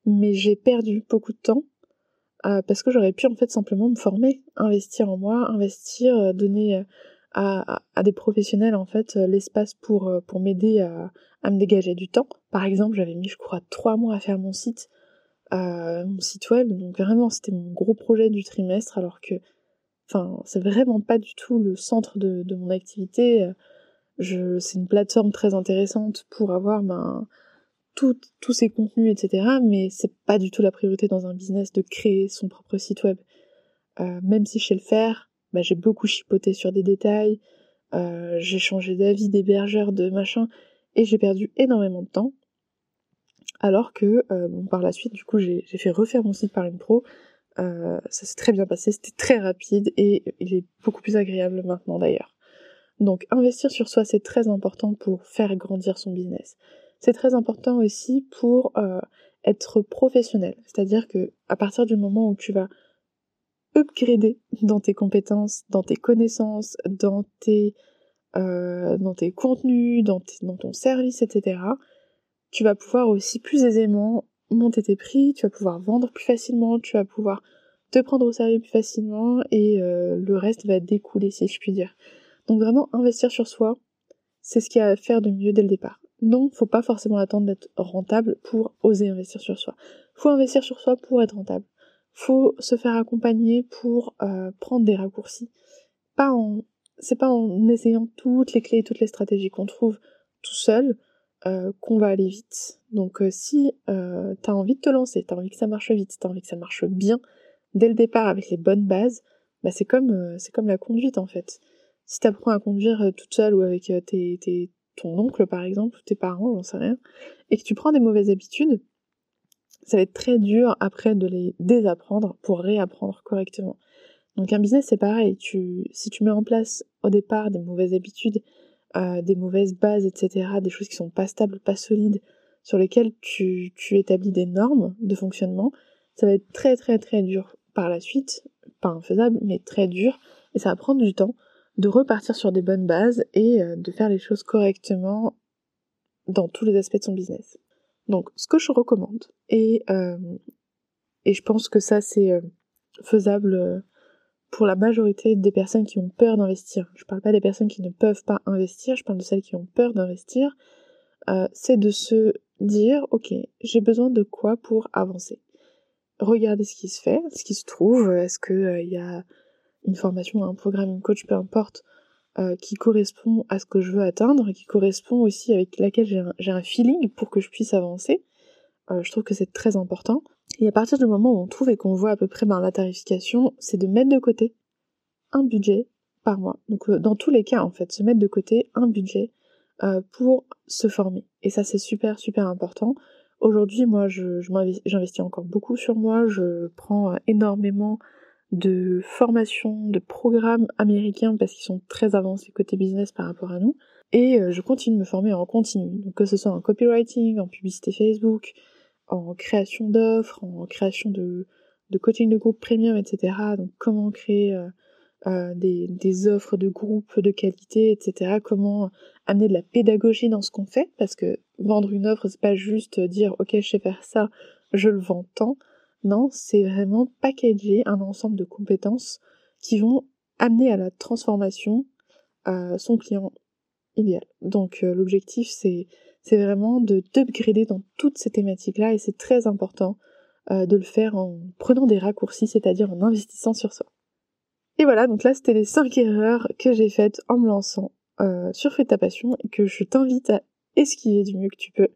mais 0.05 0.33
j'ai 0.33 0.55
perdu 0.55 1.05
beaucoup 1.07 1.33
de 1.33 1.37
temps 1.37 1.63
euh, 2.45 2.61
parce 2.61 2.83
que 2.83 2.91
j'aurais 2.91 3.13
pu 3.13 3.27
en 3.27 3.35
fait 3.35 3.51
simplement 3.51 3.89
me 3.89 3.95
former, 3.95 4.41
investir 4.55 5.09
en 5.09 5.17
moi, 5.17 5.49
investir, 5.49 6.17
euh, 6.17 6.33
donner 6.33 6.83
à, 7.33 7.81
des 8.03 8.13
professionnels 8.13 8.73
en 8.73 8.85
fait 8.85 9.13
l'espace 9.13 9.75
pour 9.75 10.09
m'aider 10.39 10.79
à, 10.79 11.11
à, 11.43 11.51
me 11.51 11.59
dégager 11.59 11.93
du 11.93 12.07
temps. 12.07 12.27
Par 12.49 12.65
exemple, 12.65 12.95
j'avais 12.95 13.13
mis, 13.13 13.27
je 13.27 13.37
crois, 13.37 13.61
trois 13.69 13.95
mois 13.95 14.15
à 14.15 14.19
faire 14.19 14.39
mon 14.39 14.53
site, 14.53 14.89
mon 15.51 16.19
site 16.19 16.49
web, 16.49 16.67
donc 16.69 16.97
vraiment 16.97 17.29
c'était 17.29 17.51
mon 17.51 17.71
gros 17.73 17.93
projet 17.93 18.31
du 18.31 18.43
trimestre, 18.43 18.97
alors 18.97 19.21
que 19.21 19.35
Enfin, 20.09 20.41
c'est 20.45 20.63
vraiment 20.63 21.01
pas 21.01 21.17
du 21.17 21.35
tout 21.35 21.59
le 21.59 21.75
centre 21.75 22.17
de, 22.17 22.55
mon 22.55 22.69
activité. 22.69 23.49
C'est 24.19 24.75
une 24.75 24.87
plateforme 24.87 25.31
très 25.31 25.53
intéressante 25.53 26.25
pour 26.29 26.51
avoir 26.51 26.81
ben, 26.81 27.27
tous 27.93 28.53
ces 28.53 28.69
contenus, 28.69 29.11
etc. 29.11 29.59
Mais 29.63 29.89
c'est 29.89 30.13
pas 30.25 30.39
du 30.39 30.51
tout 30.51 30.61
la 30.61 30.71
priorité 30.71 31.07
dans 31.07 31.27
un 31.27 31.33
business 31.33 31.71
de 31.73 31.81
créer 31.81 32.29
son 32.29 32.47
propre 32.47 32.77
site 32.77 33.03
web. 33.03 33.17
Euh, 33.99 34.19
même 34.23 34.45
si 34.45 34.59
je 34.59 34.67
sais 34.67 34.73
le 34.75 34.79
faire, 34.79 35.29
ben, 35.53 35.63
j'ai 35.63 35.75
beaucoup 35.75 36.07
chipoté 36.07 36.53
sur 36.53 36.71
des 36.71 36.83
détails, 36.83 37.39
euh, 37.93 38.37
j'ai 38.39 38.59
changé 38.59 38.95
d'avis 38.95 39.29
d'hébergeur, 39.29 39.91
de 39.91 40.09
machin, 40.09 40.47
et 40.95 41.05
j'ai 41.05 41.17
perdu 41.17 41.51
énormément 41.57 42.03
de 42.03 42.09
temps. 42.09 42.33
Alors 43.59 43.93
que, 43.93 44.23
euh, 44.31 44.47
par 44.69 44.81
la 44.81 44.91
suite, 44.91 45.13
du 45.13 45.23
coup, 45.23 45.39
j'ai 45.39 45.63
fait 45.63 45.89
refaire 45.89 46.23
mon 46.23 46.33
site 46.33 46.53
par 46.53 46.65
une 46.65 46.77
pro, 46.77 47.03
euh, 47.59 47.99
ça 48.09 48.25
s'est 48.25 48.35
très 48.35 48.51
bien 48.51 48.65
passé, 48.65 48.91
c'était 48.91 49.15
très 49.17 49.39
rapide 49.39 49.91
et 49.97 50.23
il 50.39 50.53
est 50.53 50.65
beaucoup 50.83 51.01
plus 51.01 51.15
agréable 51.15 51.63
maintenant 51.65 51.99
d'ailleurs. 51.99 52.35
Donc 52.99 53.25
investir 53.31 53.71
sur 53.71 53.89
soi 53.89 54.05
c'est 54.05 54.23
très 54.23 54.47
important 54.47 54.93
pour 54.93 55.23
faire 55.23 55.55
grandir 55.55 55.97
son 55.97 56.11
business. 56.11 56.55
C'est 56.99 57.13
très 57.13 57.33
important 57.33 57.77
aussi 57.77 58.27
pour 58.39 58.71
euh, 58.77 58.99
être 59.43 59.81
professionnel, 59.81 60.55
c'est-à-dire 60.65 61.07
que 61.07 61.33
à 61.47 61.55
partir 61.55 61.85
du 61.85 61.95
moment 61.95 62.29
où 62.29 62.35
tu 62.35 62.51
vas 62.51 62.67
upgrader 63.75 64.39
dans 64.61 64.79
tes 64.79 64.93
compétences, 64.93 65.63
dans 65.69 65.83
tes 65.83 65.95
connaissances, 65.95 66.77
dans 66.85 67.23
tes 67.39 67.75
euh, 68.35 68.97
contenus, 69.35 70.03
dans 70.03 70.21
ton 70.59 70.73
service, 70.73 71.21
etc. 71.21 71.59
Tu 72.51 72.63
vas 72.63 72.75
pouvoir 72.75 73.09
aussi 73.09 73.39
plus 73.39 73.63
aisément 73.63 74.25
monter 74.49 74.81
tes 74.83 74.95
prix, 74.95 75.33
tu 75.35 75.45
vas 75.45 75.49
pouvoir 75.49 75.79
vendre 75.79 76.11
plus 76.11 76.25
facilement, 76.25 76.79
tu 76.79 76.97
vas 76.97 77.05
pouvoir 77.05 77.43
te 77.91 77.99
prendre 77.99 78.25
au 78.25 78.31
sérieux 78.31 78.59
plus 78.59 78.69
facilement 78.69 79.41
et 79.51 79.81
euh, 79.81 80.17
le 80.17 80.37
reste 80.37 80.65
va 80.65 80.79
découler 80.79 81.31
si 81.31 81.47
je 81.47 81.59
puis 81.59 81.71
dire. 81.71 81.95
Donc 82.47 82.59
vraiment 82.61 82.89
investir 82.93 83.31
sur 83.31 83.47
soi, 83.47 83.77
c'est 84.41 84.61
ce 84.61 84.69
qu'il 84.69 84.79
y 84.79 84.81
a 84.81 84.89
à 84.89 84.95
faire 84.95 85.21
de 85.21 85.29
mieux 85.29 85.53
dès 85.53 85.61
le 85.61 85.67
départ. 85.67 85.99
Non, 86.21 86.49
faut 86.51 86.65
pas 86.65 86.81
forcément 86.81 87.17
attendre 87.17 87.45
d'être 87.45 87.69
rentable 87.77 88.37
pour 88.43 88.73
oser 88.81 89.09
investir 89.09 89.39
sur 89.41 89.59
soi. 89.59 89.75
Faut 90.15 90.29
investir 90.29 90.63
sur 90.63 90.79
soi 90.79 90.95
pour 90.95 91.21
être 91.21 91.35
rentable. 91.35 91.65
Faut 92.11 92.55
se 92.57 92.75
faire 92.75 92.95
accompagner 92.95 93.63
pour 93.63 94.15
euh, 94.23 94.51
prendre 94.59 94.85
des 94.85 94.95
raccourcis. 94.95 95.51
Pas 96.15 96.31
en, 96.31 96.63
c'est 96.97 97.19
pas 97.19 97.29
en 97.29 97.67
essayant 97.67 98.07
toutes 98.15 98.53
les 98.53 98.61
clés, 98.61 98.83
toutes 98.83 98.99
les 98.99 99.07
stratégies 99.07 99.51
qu'on 99.51 99.67
trouve 99.67 99.99
tout 100.41 100.55
seul 100.55 100.97
euh, 101.45 101.71
qu'on 101.81 101.99
va 101.99 102.07
aller 102.07 102.27
vite. 102.27 102.79
Donc 102.91 103.21
euh, 103.21 103.29
si 103.29 103.71
euh, 103.89 104.35
t'as 104.41 104.53
envie 104.53 104.75
de 104.75 104.81
te 104.81 104.89
lancer, 104.89 105.23
t'as 105.23 105.35
envie 105.35 105.49
que 105.49 105.55
ça 105.55 105.67
marche 105.67 105.91
vite, 105.91 106.15
t'as 106.19 106.29
envie 106.29 106.41
que 106.41 106.47
ça 106.47 106.55
marche 106.55 106.85
bien, 106.85 107.19
dès 107.73 107.87
le 107.87 107.93
départ 107.93 108.27
avec 108.27 108.49
les 108.49 108.57
bonnes 108.57 108.85
bases, 108.85 109.21
bah 109.63 109.71
c'est 109.71 109.85
comme 109.85 110.11
euh, 110.11 110.37
c'est 110.37 110.51
comme 110.51 110.67
la 110.67 110.77
conduite 110.77 111.17
en 111.17 111.27
fait. 111.27 111.59
Si 112.05 112.19
t'apprends 112.19 112.51
à 112.51 112.59
conduire 112.59 113.11
toute 113.17 113.33
seule 113.33 113.53
ou 113.53 113.61
avec 113.61 113.91
tes, 114.05 114.39
tes, 114.41 114.71
ton 114.95 115.19
oncle 115.19 115.45
par 115.45 115.63
exemple, 115.63 115.97
ou 115.97 116.01
tes 116.05 116.15
parents, 116.15 116.55
j'en 116.55 116.63
sais 116.63 116.77
rien, 116.77 116.97
et 117.49 117.57
que 117.57 117.63
tu 117.63 117.75
prends 117.75 117.91
des 117.91 117.99
mauvaises 117.99 118.29
habitudes, 118.29 118.81
ça 119.83 119.97
va 119.97 120.03
être 120.03 120.13
très 120.13 120.39
dur 120.39 120.77
après 120.79 121.15
de 121.15 121.27
les 121.27 121.55
désapprendre 121.59 122.37
pour 122.41 122.59
réapprendre 122.59 123.21
correctement. 123.25 123.77
Donc 124.37 124.53
un 124.53 124.59
business 124.59 124.85
c'est 124.87 124.97
pareil, 124.97 125.35
tu, 125.35 125.85
si 125.91 126.09
tu 126.09 126.23
mets 126.23 126.31
en 126.31 126.43
place 126.43 126.85
au 127.03 127.09
départ 127.09 127.51
des 127.51 127.59
mauvaises 127.59 127.93
habitudes 127.93 128.41
des 128.95 129.35
mauvaises 129.35 129.75
bases, 129.75 130.05
etc., 130.05 130.47
des 130.61 130.69
choses 130.69 130.87
qui 130.87 130.95
sont 130.95 131.09
pas 131.09 131.27
stables, 131.27 131.59
pas 131.59 131.75
solides, 131.75 132.21
sur 132.63 132.77
lesquelles 132.77 133.13
tu, 133.21 133.73
tu 133.75 133.97
établis 133.97 134.31
des 134.31 134.45
normes 134.45 134.95
de 134.99 135.13
fonctionnement, 135.15 135.71
ça 136.15 136.25
va 136.25 136.33
être 136.33 136.51
très 136.51 136.75
très 136.75 136.97
très 136.97 137.21
dur 137.21 137.55
par 137.73 137.89
la 137.89 137.99
suite, 137.99 138.43
pas 138.81 138.89
infaisable, 138.89 139.37
mais 139.41 139.59
très 139.59 139.87
dur, 139.87 140.19
et 140.55 140.59
ça 140.59 140.69
va 140.69 140.75
prendre 140.75 141.03
du 141.03 141.13
temps 141.13 141.35
de 141.77 141.87
repartir 141.87 142.35
sur 142.35 142.51
des 142.51 142.61
bonnes 142.63 142.87
bases 142.87 143.23
et 143.33 143.61
euh, 143.61 143.75
de 143.75 143.91
faire 143.91 144.09
les 144.09 144.17
choses 144.17 144.43
correctement 144.43 145.35
dans 146.27 146.47
tous 146.47 146.65
les 146.65 146.75
aspects 146.75 146.97
de 146.97 147.03
son 147.03 147.13
business. 147.13 147.57
Donc, 148.07 148.29
ce 148.35 148.47
que 148.47 148.57
je 148.57 148.71
recommande, 148.71 149.25
et, 149.49 149.83
euh, 149.89 150.17
je 151.25 151.41
pense 151.41 151.67
que 151.67 151.79
ça 151.79 151.99
c'est 152.01 152.31
euh, 152.31 152.41
faisable 153.03 153.53
euh, 153.53 153.79
pour 154.51 154.65
la 154.65 154.75
majorité 154.75 155.35
des 155.35 155.51
personnes 155.51 155.85
qui 155.85 155.99
ont 155.99 156.09
peur 156.09 156.37
d'investir. 156.37 156.91
Je 156.95 157.05
parle 157.05 157.21
pas 157.21 157.31
des 157.31 157.41
personnes 157.41 157.67
qui 157.67 157.81
ne 157.81 157.89
peuvent 157.89 158.23
pas 158.23 158.41
investir, 158.45 158.95
je 158.95 159.03
parle 159.03 159.19
de 159.19 159.23
celles 159.23 159.41
qui 159.41 159.55
ont 159.55 159.67
peur 159.75 159.93
d'investir. 159.93 160.55
c'est 161.53 161.77
de 161.77 161.89
se 161.89 162.33
dire, 162.59 163.05
ok, 163.11 163.33
j'ai 163.61 163.81
besoin 163.81 164.09
de 164.09 164.23
quoi 164.23 164.57
pour 164.57 164.87
avancer? 164.93 165.41
Regardez 166.19 166.63
ce 166.63 166.75
qui 166.75 166.87
se 166.87 167.01
fait, 167.01 167.21
ce 167.35 167.43
qui 167.43 167.53
se 167.53 167.65
trouve. 167.65 168.11
Est-ce 168.11 168.39
que 168.39 168.81
il 168.81 168.89
y 168.89 168.97
a 168.97 169.23
une 169.87 169.95
formation, 169.95 170.43
un 170.43 170.55
programme, 170.55 170.89
une 170.89 171.01
coach, 171.01 171.25
peu 171.25 171.35
importe, 171.35 171.83
euh, 172.39 172.55
qui 172.55 172.75
correspond 172.75 173.45
à 173.49 173.57
ce 173.57 173.65
que 173.65 173.81
je 173.81 173.91
veux 173.91 174.03
atteindre, 174.03 174.51
qui 174.51 174.65
correspond 174.65 175.21
aussi 175.21 175.53
avec 175.53 175.79
laquelle 175.79 176.05
j'ai 176.05 176.51
un, 176.51 176.61
feeling 176.61 177.09
pour 177.09 177.29
que 177.29 177.39
je 177.39 177.49
puisse 177.49 177.73
avancer? 177.73 178.23
Euh, 178.91 179.01
je 179.01 179.11
trouve 179.11 179.23
que 179.23 179.33
c'est 179.33 179.51
très 179.51 179.75
important. 179.75 180.21
Et 180.59 180.67
à 180.67 180.71
partir 180.71 180.97
du 180.97 181.05
moment 181.05 181.33
où 181.33 181.43
on 181.43 181.47
trouve 181.47 181.69
et 181.69 181.77
qu'on 181.77 181.93
voit 181.93 182.11
à 182.11 182.17
peu 182.17 182.27
près 182.27 182.45
ben, 182.45 182.59
la 182.59 182.71
tarification, 182.71 183.53
c'est 183.59 183.77
de 183.77 183.87
mettre 183.87 184.09
de 184.09 184.19
côté 184.19 184.55
un 185.31 185.43
budget 185.43 185.87
par 186.23 186.39
mois. 186.39 186.59
Donc 186.69 186.89
euh, 186.89 186.99
dans 186.99 187.15
tous 187.15 187.31
les 187.31 187.43
cas, 187.43 187.61
en 187.61 187.69
fait, 187.69 187.91
se 187.91 188.03
mettre 188.03 188.19
de 188.19 188.27
côté 188.27 188.69
un 188.75 188.87
budget 188.87 189.31
pour 190.11 190.45
se 190.65 190.87
former. 190.87 191.23
Et 191.43 191.51
ça, 191.51 191.63
c'est 191.63 191.77
super, 191.77 192.17
super 192.17 192.47
important. 192.47 192.95
Aujourd'hui, 193.39 193.85
moi, 193.85 194.07
j'investis 194.07 195.19
encore 195.19 195.45
beaucoup 195.45 195.75
sur 195.75 195.95
moi. 195.95 196.25
Je 196.25 196.69
prends 196.75 197.15
énormément 197.27 197.99
de 198.51 199.01
formation, 199.03 199.89
de 199.89 199.99
programmes 199.99 200.67
américains 200.77 201.35
parce 201.35 201.53
qu'ils 201.53 201.65
sont 201.65 201.81
très 201.89 202.15
avancés 202.15 202.51
côté 202.51 202.77
business 202.77 203.11
par 203.11 203.25
rapport 203.25 203.51
à 203.51 203.59
nous. 203.59 203.75
Et 204.13 204.39
euh, 204.39 204.51
je 204.51 204.61
continue 204.61 204.95
de 204.95 205.01
me 205.01 205.05
former 205.05 205.33
en 205.33 205.45
continu, 205.45 205.99
donc 205.99 206.13
que 206.13 206.25
ce 206.25 206.37
soit 206.37 206.51
en 206.51 206.61
copywriting, 206.61 207.39
en 207.39 207.47
publicité 207.47 207.91
Facebook, 207.91 208.53
en 209.07 209.33
création 209.33 209.89
d'offres, 209.89 210.43
en 210.43 210.65
création 210.65 211.09
de, 211.09 211.47
de 211.89 211.97
coaching 211.97 212.29
de 212.29 212.37
groupe 212.37 212.59
premium, 212.59 212.97
etc. 212.97 213.33
Donc 213.57 213.71
comment 213.77 214.11
créer 214.11 214.53
euh, 214.53 214.69
euh, 215.25 215.53
des, 215.55 215.87
des, 215.89 216.27
offres 216.27 216.57
de 216.57 216.69
groupe 216.69 217.19
de 217.19 217.31
qualité, 217.31 217.91
etc. 217.91 218.37
Comment 218.43 218.91
amener 219.25 219.47
de 219.47 219.53
la 219.53 219.63
pédagogie 219.63 220.29
dans 220.29 220.41
ce 220.41 220.51
qu'on 220.51 220.65
fait, 220.65 220.91
parce 220.97 221.15
que 221.15 221.39
vendre 221.57 221.91
une 221.91 222.05
offre, 222.05 222.27
c'est 222.27 222.39
pas 222.39 222.55
juste 222.55 222.99
dire 222.99 223.35
ok 223.39 223.59
je 223.59 223.67
sais 223.67 223.79
faire 223.79 224.03
ça, 224.03 224.29
je 224.73 224.89
le 224.89 224.99
vends 224.99 225.25
tant. 225.35 225.57
Non, 226.03 226.29
c'est 226.31 226.63
vraiment 226.63 227.07
packager 227.21 227.81
un 227.85 227.99
ensemble 228.01 228.35
de 228.35 228.43
compétences 228.43 229.19
qui 229.59 229.79
vont 229.79 230.05
amener 230.37 230.71
à 230.71 230.77
la 230.77 230.91
transformation 230.91 231.85
à 232.45 232.77
son 232.77 232.97
client 232.97 233.31
idéal. 233.95 234.23
Donc 234.41 234.81
euh, 234.83 234.93
l'objectif 234.93 235.49
c'est 235.49 235.87
c'est 236.27 236.43
vraiment 236.43 236.81
de 236.81 236.99
t'upgrader 236.99 237.65
dans 237.65 237.81
toutes 237.97 238.17
ces 238.17 238.29
thématiques-là 238.29 238.93
et 238.93 238.97
c'est 238.97 239.17
très 239.17 239.47
important 239.47 239.97
euh, 240.51 240.65
de 240.65 240.75
le 240.75 240.83
faire 240.83 241.15
en 241.15 241.39
prenant 241.57 241.85
des 241.85 241.97
raccourcis, 241.97 242.47
c'est-à-dire 242.47 242.91
en 242.91 243.01
investissant 243.01 243.53
sur 243.53 243.71
soi. 243.71 243.85
Et 244.77 244.83
voilà, 244.83 245.07
donc 245.07 245.23
là 245.23 245.33
c'était 245.33 245.53
les 245.53 245.63
5 245.63 245.97
erreurs 245.97 246.47
que 246.59 246.73
j'ai 246.73 246.89
faites 246.89 247.21
en 247.29 247.37
me 247.37 247.47
lançant 247.47 247.91
euh, 248.19 248.51
sur 248.51 248.73
Fais 248.73 248.83
ta 248.83 248.97
passion 248.97 249.37
et 249.43 249.47
que 249.47 249.65
je 249.65 249.85
t'invite 249.85 250.29
à 250.29 250.41
esquiver 250.75 251.23
du 251.23 251.37
mieux 251.37 251.49
que 251.49 251.55
tu 251.55 251.71
peux. 251.71 251.87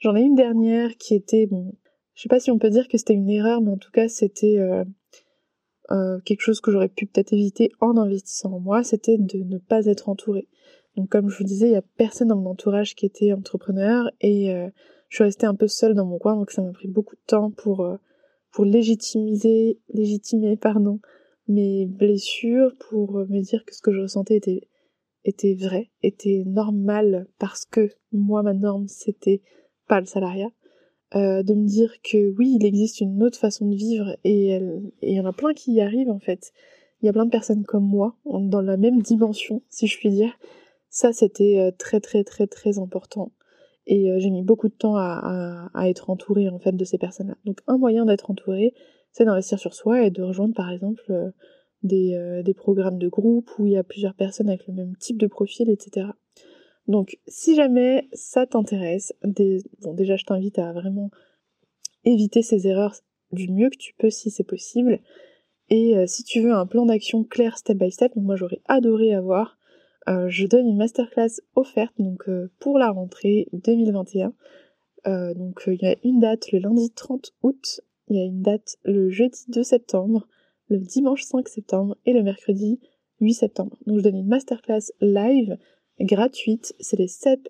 J'en 0.00 0.16
ai 0.16 0.22
une 0.22 0.34
dernière 0.34 0.96
qui 0.96 1.14
était, 1.14 1.46
bon, 1.46 1.72
je 2.14 2.22
sais 2.22 2.28
pas 2.28 2.40
si 2.40 2.50
on 2.50 2.58
peut 2.58 2.70
dire 2.70 2.88
que 2.88 2.98
c'était 2.98 3.14
une 3.14 3.30
erreur, 3.30 3.60
mais 3.60 3.70
en 3.70 3.78
tout 3.78 3.92
cas 3.92 4.08
c'était 4.08 4.58
euh, 5.90 6.18
quelque 6.24 6.42
chose 6.42 6.60
que 6.60 6.72
j'aurais 6.72 6.88
pu 6.88 7.06
peut-être 7.06 7.32
éviter 7.32 7.70
en 7.80 7.96
investissant 7.96 8.52
en 8.54 8.60
moi, 8.60 8.82
c'était 8.82 9.18
de 9.18 9.38
ne 9.38 9.58
pas 9.58 9.86
être 9.86 10.08
entourée. 10.08 10.48
Donc 10.98 11.08
comme 11.10 11.30
je 11.30 11.38
vous 11.38 11.44
disais, 11.44 11.68
il 11.68 11.72
y 11.72 11.76
a 11.76 11.82
personne 11.96 12.28
dans 12.28 12.36
mon 12.36 12.50
entourage 12.50 12.96
qui 12.96 13.06
était 13.06 13.32
entrepreneur 13.32 14.10
et 14.20 14.52
euh, 14.52 14.68
je 15.08 15.14
suis 15.14 15.24
restée 15.24 15.46
un 15.46 15.54
peu 15.54 15.68
seule 15.68 15.94
dans 15.94 16.04
mon 16.04 16.18
coin, 16.18 16.34
donc 16.34 16.50
ça 16.50 16.60
m'a 16.60 16.72
pris 16.72 16.88
beaucoup 16.88 17.14
de 17.14 17.22
temps 17.24 17.52
pour 17.52 17.88
pour 18.50 18.64
légitimiser, 18.64 19.78
légitimer 19.94 20.56
pardon 20.56 20.98
mes 21.46 21.86
blessures, 21.86 22.74
pour 22.90 23.12
me 23.12 23.40
dire 23.42 23.64
que 23.64 23.76
ce 23.76 23.80
que 23.80 23.92
je 23.92 24.00
ressentais 24.00 24.36
était 24.36 24.68
était 25.24 25.54
vrai, 25.54 25.92
était 26.02 26.42
normal 26.46 27.28
parce 27.38 27.64
que 27.64 27.90
moi 28.10 28.42
ma 28.42 28.52
norme 28.52 28.88
c'était 28.88 29.40
pas 29.86 30.00
le 30.00 30.06
salariat 30.06 30.50
euh, 31.14 31.44
de 31.44 31.54
me 31.54 31.64
dire 31.64 31.92
que 32.02 32.34
oui, 32.36 32.56
il 32.58 32.66
existe 32.66 33.00
une 33.00 33.22
autre 33.22 33.38
façon 33.38 33.66
de 33.66 33.76
vivre 33.76 34.16
et 34.24 34.56
il 35.02 35.14
y 35.14 35.20
en 35.20 35.26
a 35.26 35.32
plein 35.32 35.54
qui 35.54 35.74
y 35.74 35.80
arrivent 35.80 36.10
en 36.10 36.18
fait. 36.18 36.52
Il 37.00 37.06
y 37.06 37.08
a 37.08 37.12
plein 37.12 37.24
de 37.24 37.30
personnes 37.30 37.64
comme 37.64 37.86
moi, 37.86 38.16
dans 38.26 38.60
la 38.60 38.76
même 38.76 39.00
dimension, 39.00 39.62
si 39.68 39.86
je 39.86 39.96
puis 39.96 40.10
dire. 40.10 40.36
Ça, 40.90 41.12
c'était 41.12 41.58
euh, 41.58 41.70
très 41.76 42.00
très 42.00 42.24
très 42.24 42.46
très 42.46 42.78
important. 42.78 43.32
Et 43.86 44.10
euh, 44.10 44.18
j'ai 44.18 44.30
mis 44.30 44.42
beaucoup 44.42 44.68
de 44.68 44.74
temps 44.74 44.96
à, 44.96 45.70
être 45.84 46.10
entourée 46.10 46.48
en 46.48 46.58
fait 46.58 46.72
de 46.72 46.84
ces 46.84 46.98
personnes-là. 46.98 47.36
Donc 47.44 47.60
un 47.66 47.78
moyen 47.78 48.04
d'être 48.04 48.30
entourée, 48.30 48.74
c'est 49.12 49.24
d'investir 49.24 49.58
sur 49.58 49.74
soi 49.74 50.02
et 50.02 50.10
de 50.10 50.22
rejoindre 50.22 50.54
par 50.54 50.70
exemple 50.70 51.32
des, 51.82 52.42
des 52.44 52.54
programmes 52.54 52.98
de 52.98 53.08
groupe 53.08 53.50
où 53.58 53.66
il 53.66 53.72
y 53.72 53.76
a 53.78 53.84
plusieurs 53.84 54.14
personnes 54.14 54.48
avec 54.48 54.66
le 54.66 54.74
même 54.74 54.94
type 54.96 55.16
de 55.16 55.26
profil, 55.26 55.70
etc. 55.70 56.08
Donc 56.86 57.18
si 57.26 57.54
jamais 57.54 58.08
ça 58.12 58.46
t'intéresse, 58.46 59.14
bon 59.22 59.94
déjà 59.94 60.16
je 60.16 60.24
t'invite 60.24 60.58
à 60.58 60.72
vraiment 60.72 61.10
éviter 62.04 62.42
ces 62.42 62.66
erreurs 62.66 62.96
du 63.32 63.50
mieux 63.50 63.70
que 63.70 63.76
tu 63.76 63.94
peux 63.98 64.10
si 64.10 64.30
c'est 64.30 64.44
possible. 64.44 65.00
Et 65.70 65.96
euh, 65.96 66.06
si 66.06 66.24
tu 66.24 66.40
veux 66.40 66.52
un 66.52 66.66
plan 66.66 66.86
d'action 66.86 67.24
clair 67.24 67.58
step 67.58 67.76
by 67.76 67.90
step, 67.90 68.14
donc 68.14 68.24
moi 68.24 68.36
j'aurais 68.36 68.62
adoré 68.66 69.14
avoir, 69.14 69.57
euh, 70.08 70.28
je 70.28 70.46
donne 70.46 70.66
une 70.66 70.76
masterclass 70.76 71.40
offerte 71.54 71.94
donc 71.98 72.28
euh, 72.28 72.50
pour 72.60 72.78
la 72.78 72.90
rentrée 72.90 73.48
2021. 73.52 74.32
donc 75.34 75.62
il 75.66 75.82
y 75.82 75.86
a 75.86 75.96
une 76.04 76.20
date 76.20 76.52
le 76.52 76.58
lundi 76.58 76.90
30 76.90 77.32
août, 77.42 77.80
il 78.08 78.16
y 78.16 78.20
a 78.20 78.24
une 78.24 78.42
date 78.42 78.76
le 78.84 79.10
jeudi 79.10 79.44
2 79.48 79.62
septembre, 79.62 80.26
le 80.68 80.78
dimanche 80.78 81.22
5 81.22 81.48
septembre 81.48 81.96
et 82.06 82.12
le 82.12 82.22
mercredi 82.22 82.80
8 83.20 83.34
septembre. 83.34 83.76
Donc 83.86 83.98
je 83.98 84.02
donne 84.04 84.16
une 84.16 84.28
masterclass 84.28 84.92
live 85.00 85.56
gratuite. 86.00 86.74
C'est 86.80 86.98
les 86.98 87.08
7, 87.08 87.40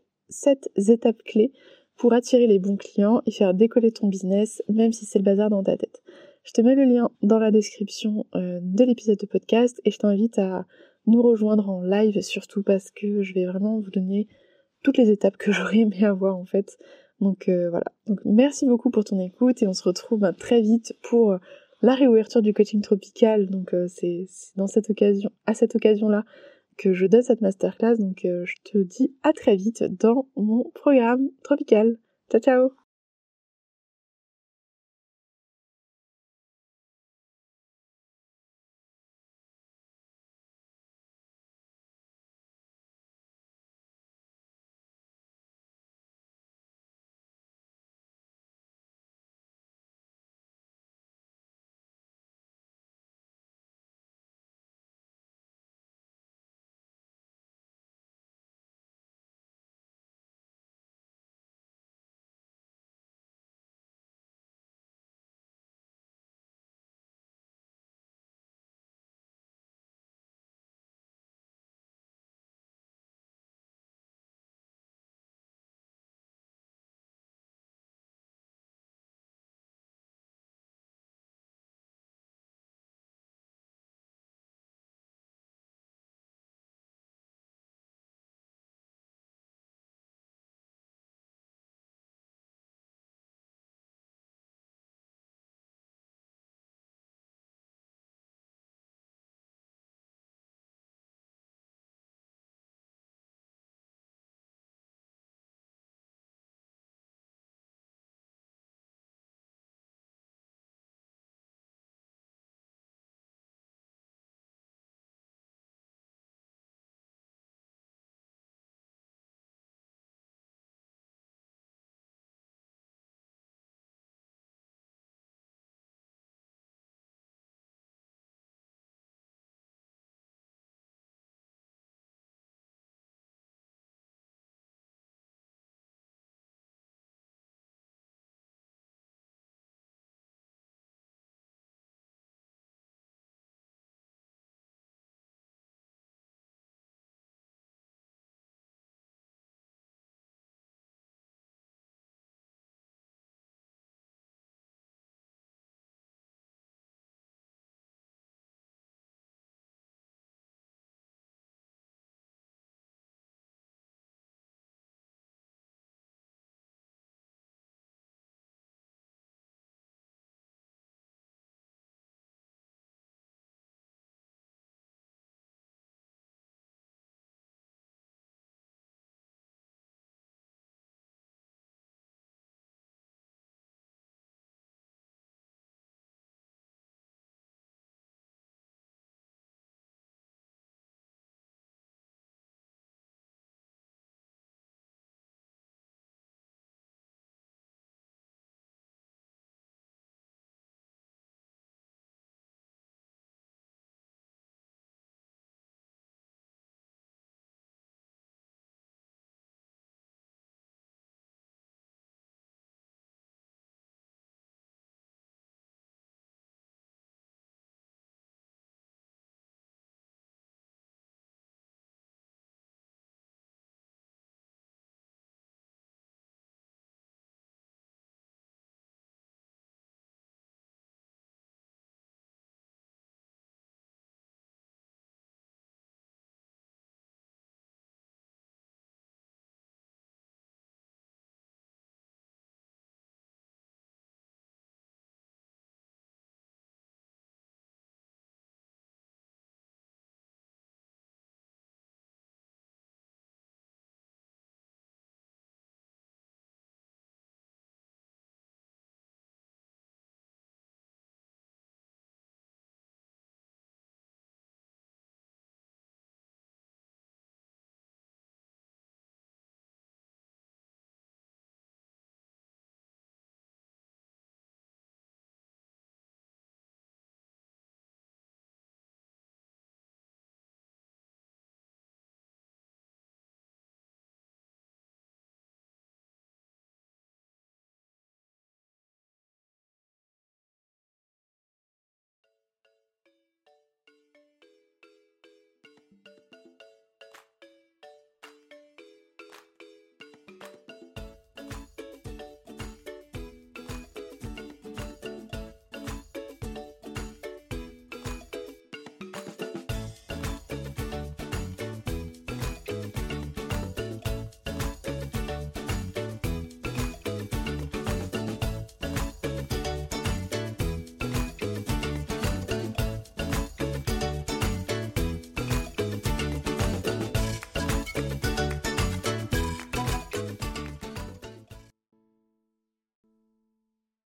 étapes 0.89 1.23
clés 1.25 1.53
pour 1.97 2.13
attirer 2.13 2.47
les 2.47 2.59
bons 2.59 2.77
clients 2.77 3.23
et 3.27 3.33
faire 3.33 3.55
décoller 3.55 3.91
ton 3.91 4.09
business, 4.09 4.63
même 4.69 4.93
si 4.93 5.05
c'est 5.05 5.19
le 5.19 5.25
bazar 5.25 5.51
dans 5.51 5.63
ta 5.63 5.77
tête. 5.77 6.03
Je 6.45 6.53
te 6.53 6.61
mets 6.61 6.77
le 6.77 6.85
lien 6.85 7.11
dans 7.23 7.39
la 7.39 7.51
description 7.51 8.25
euh, 8.35 8.61
de 8.63 8.85
l'épisode 8.85 9.19
de 9.19 9.27
podcast 9.27 9.81
et 9.85 9.91
je 9.91 9.99
t'invite 9.99 10.39
à 10.39 10.67
nous 11.09 11.23
rejoindre 11.23 11.69
en 11.69 11.83
live 11.83 12.21
surtout 12.21 12.63
parce 12.63 12.91
que 12.91 13.23
je 13.23 13.35
vais 13.35 13.47
vraiment 13.47 13.81
vous 13.81 13.91
donner 13.91 14.29
toutes 14.83 14.99
les 14.99 15.11
étapes 15.11 15.37
que 15.37 15.53
j'aurais 15.53 15.79
aimé 15.79 16.05
avoir 16.05 16.37
en 16.37 16.45
fait. 16.45 16.79
Donc 17.21 17.49
euh, 17.49 17.71
voilà. 17.71 17.87
Donc 18.07 18.21
merci 18.25 18.67
beaucoup 18.67 18.91
pour 18.91 19.05
ton 19.05 19.19
écoute 19.21 19.63
et 19.63 19.67
on 19.67 19.73
se 19.73 19.83
retrouve 19.83 20.21
bah, 20.21 20.33
très 20.33 20.61
vite 20.61 20.95
pour 21.03 21.33
euh, 21.33 21.39
la 21.83 21.95
réouverture 21.95 22.43
du 22.43 22.55
coaching 22.55 22.81
tropical. 22.81 23.47
Donc 23.49 23.75
c'est 23.89 24.27
dans 24.57 24.67
cette 24.67 24.91
occasion, 24.91 25.31
à 25.47 25.55
cette 25.55 25.75
occasion 25.75 26.09
là 26.09 26.25
que 26.79 26.95
je 26.95 27.07
donne 27.07 27.23
cette 27.23 27.43
masterclass. 27.43 27.97
Donc 27.99 28.25
euh, 28.25 28.45
je 28.47 28.55
te 28.65 28.79
dis 28.79 29.13
à 29.23 29.33
très 29.33 29.57
vite 29.57 29.83
dans 29.83 30.27
mon 30.37 30.71
programme 30.75 31.29
tropical. 31.43 31.99
Ciao 32.31 32.41
ciao 32.41 32.78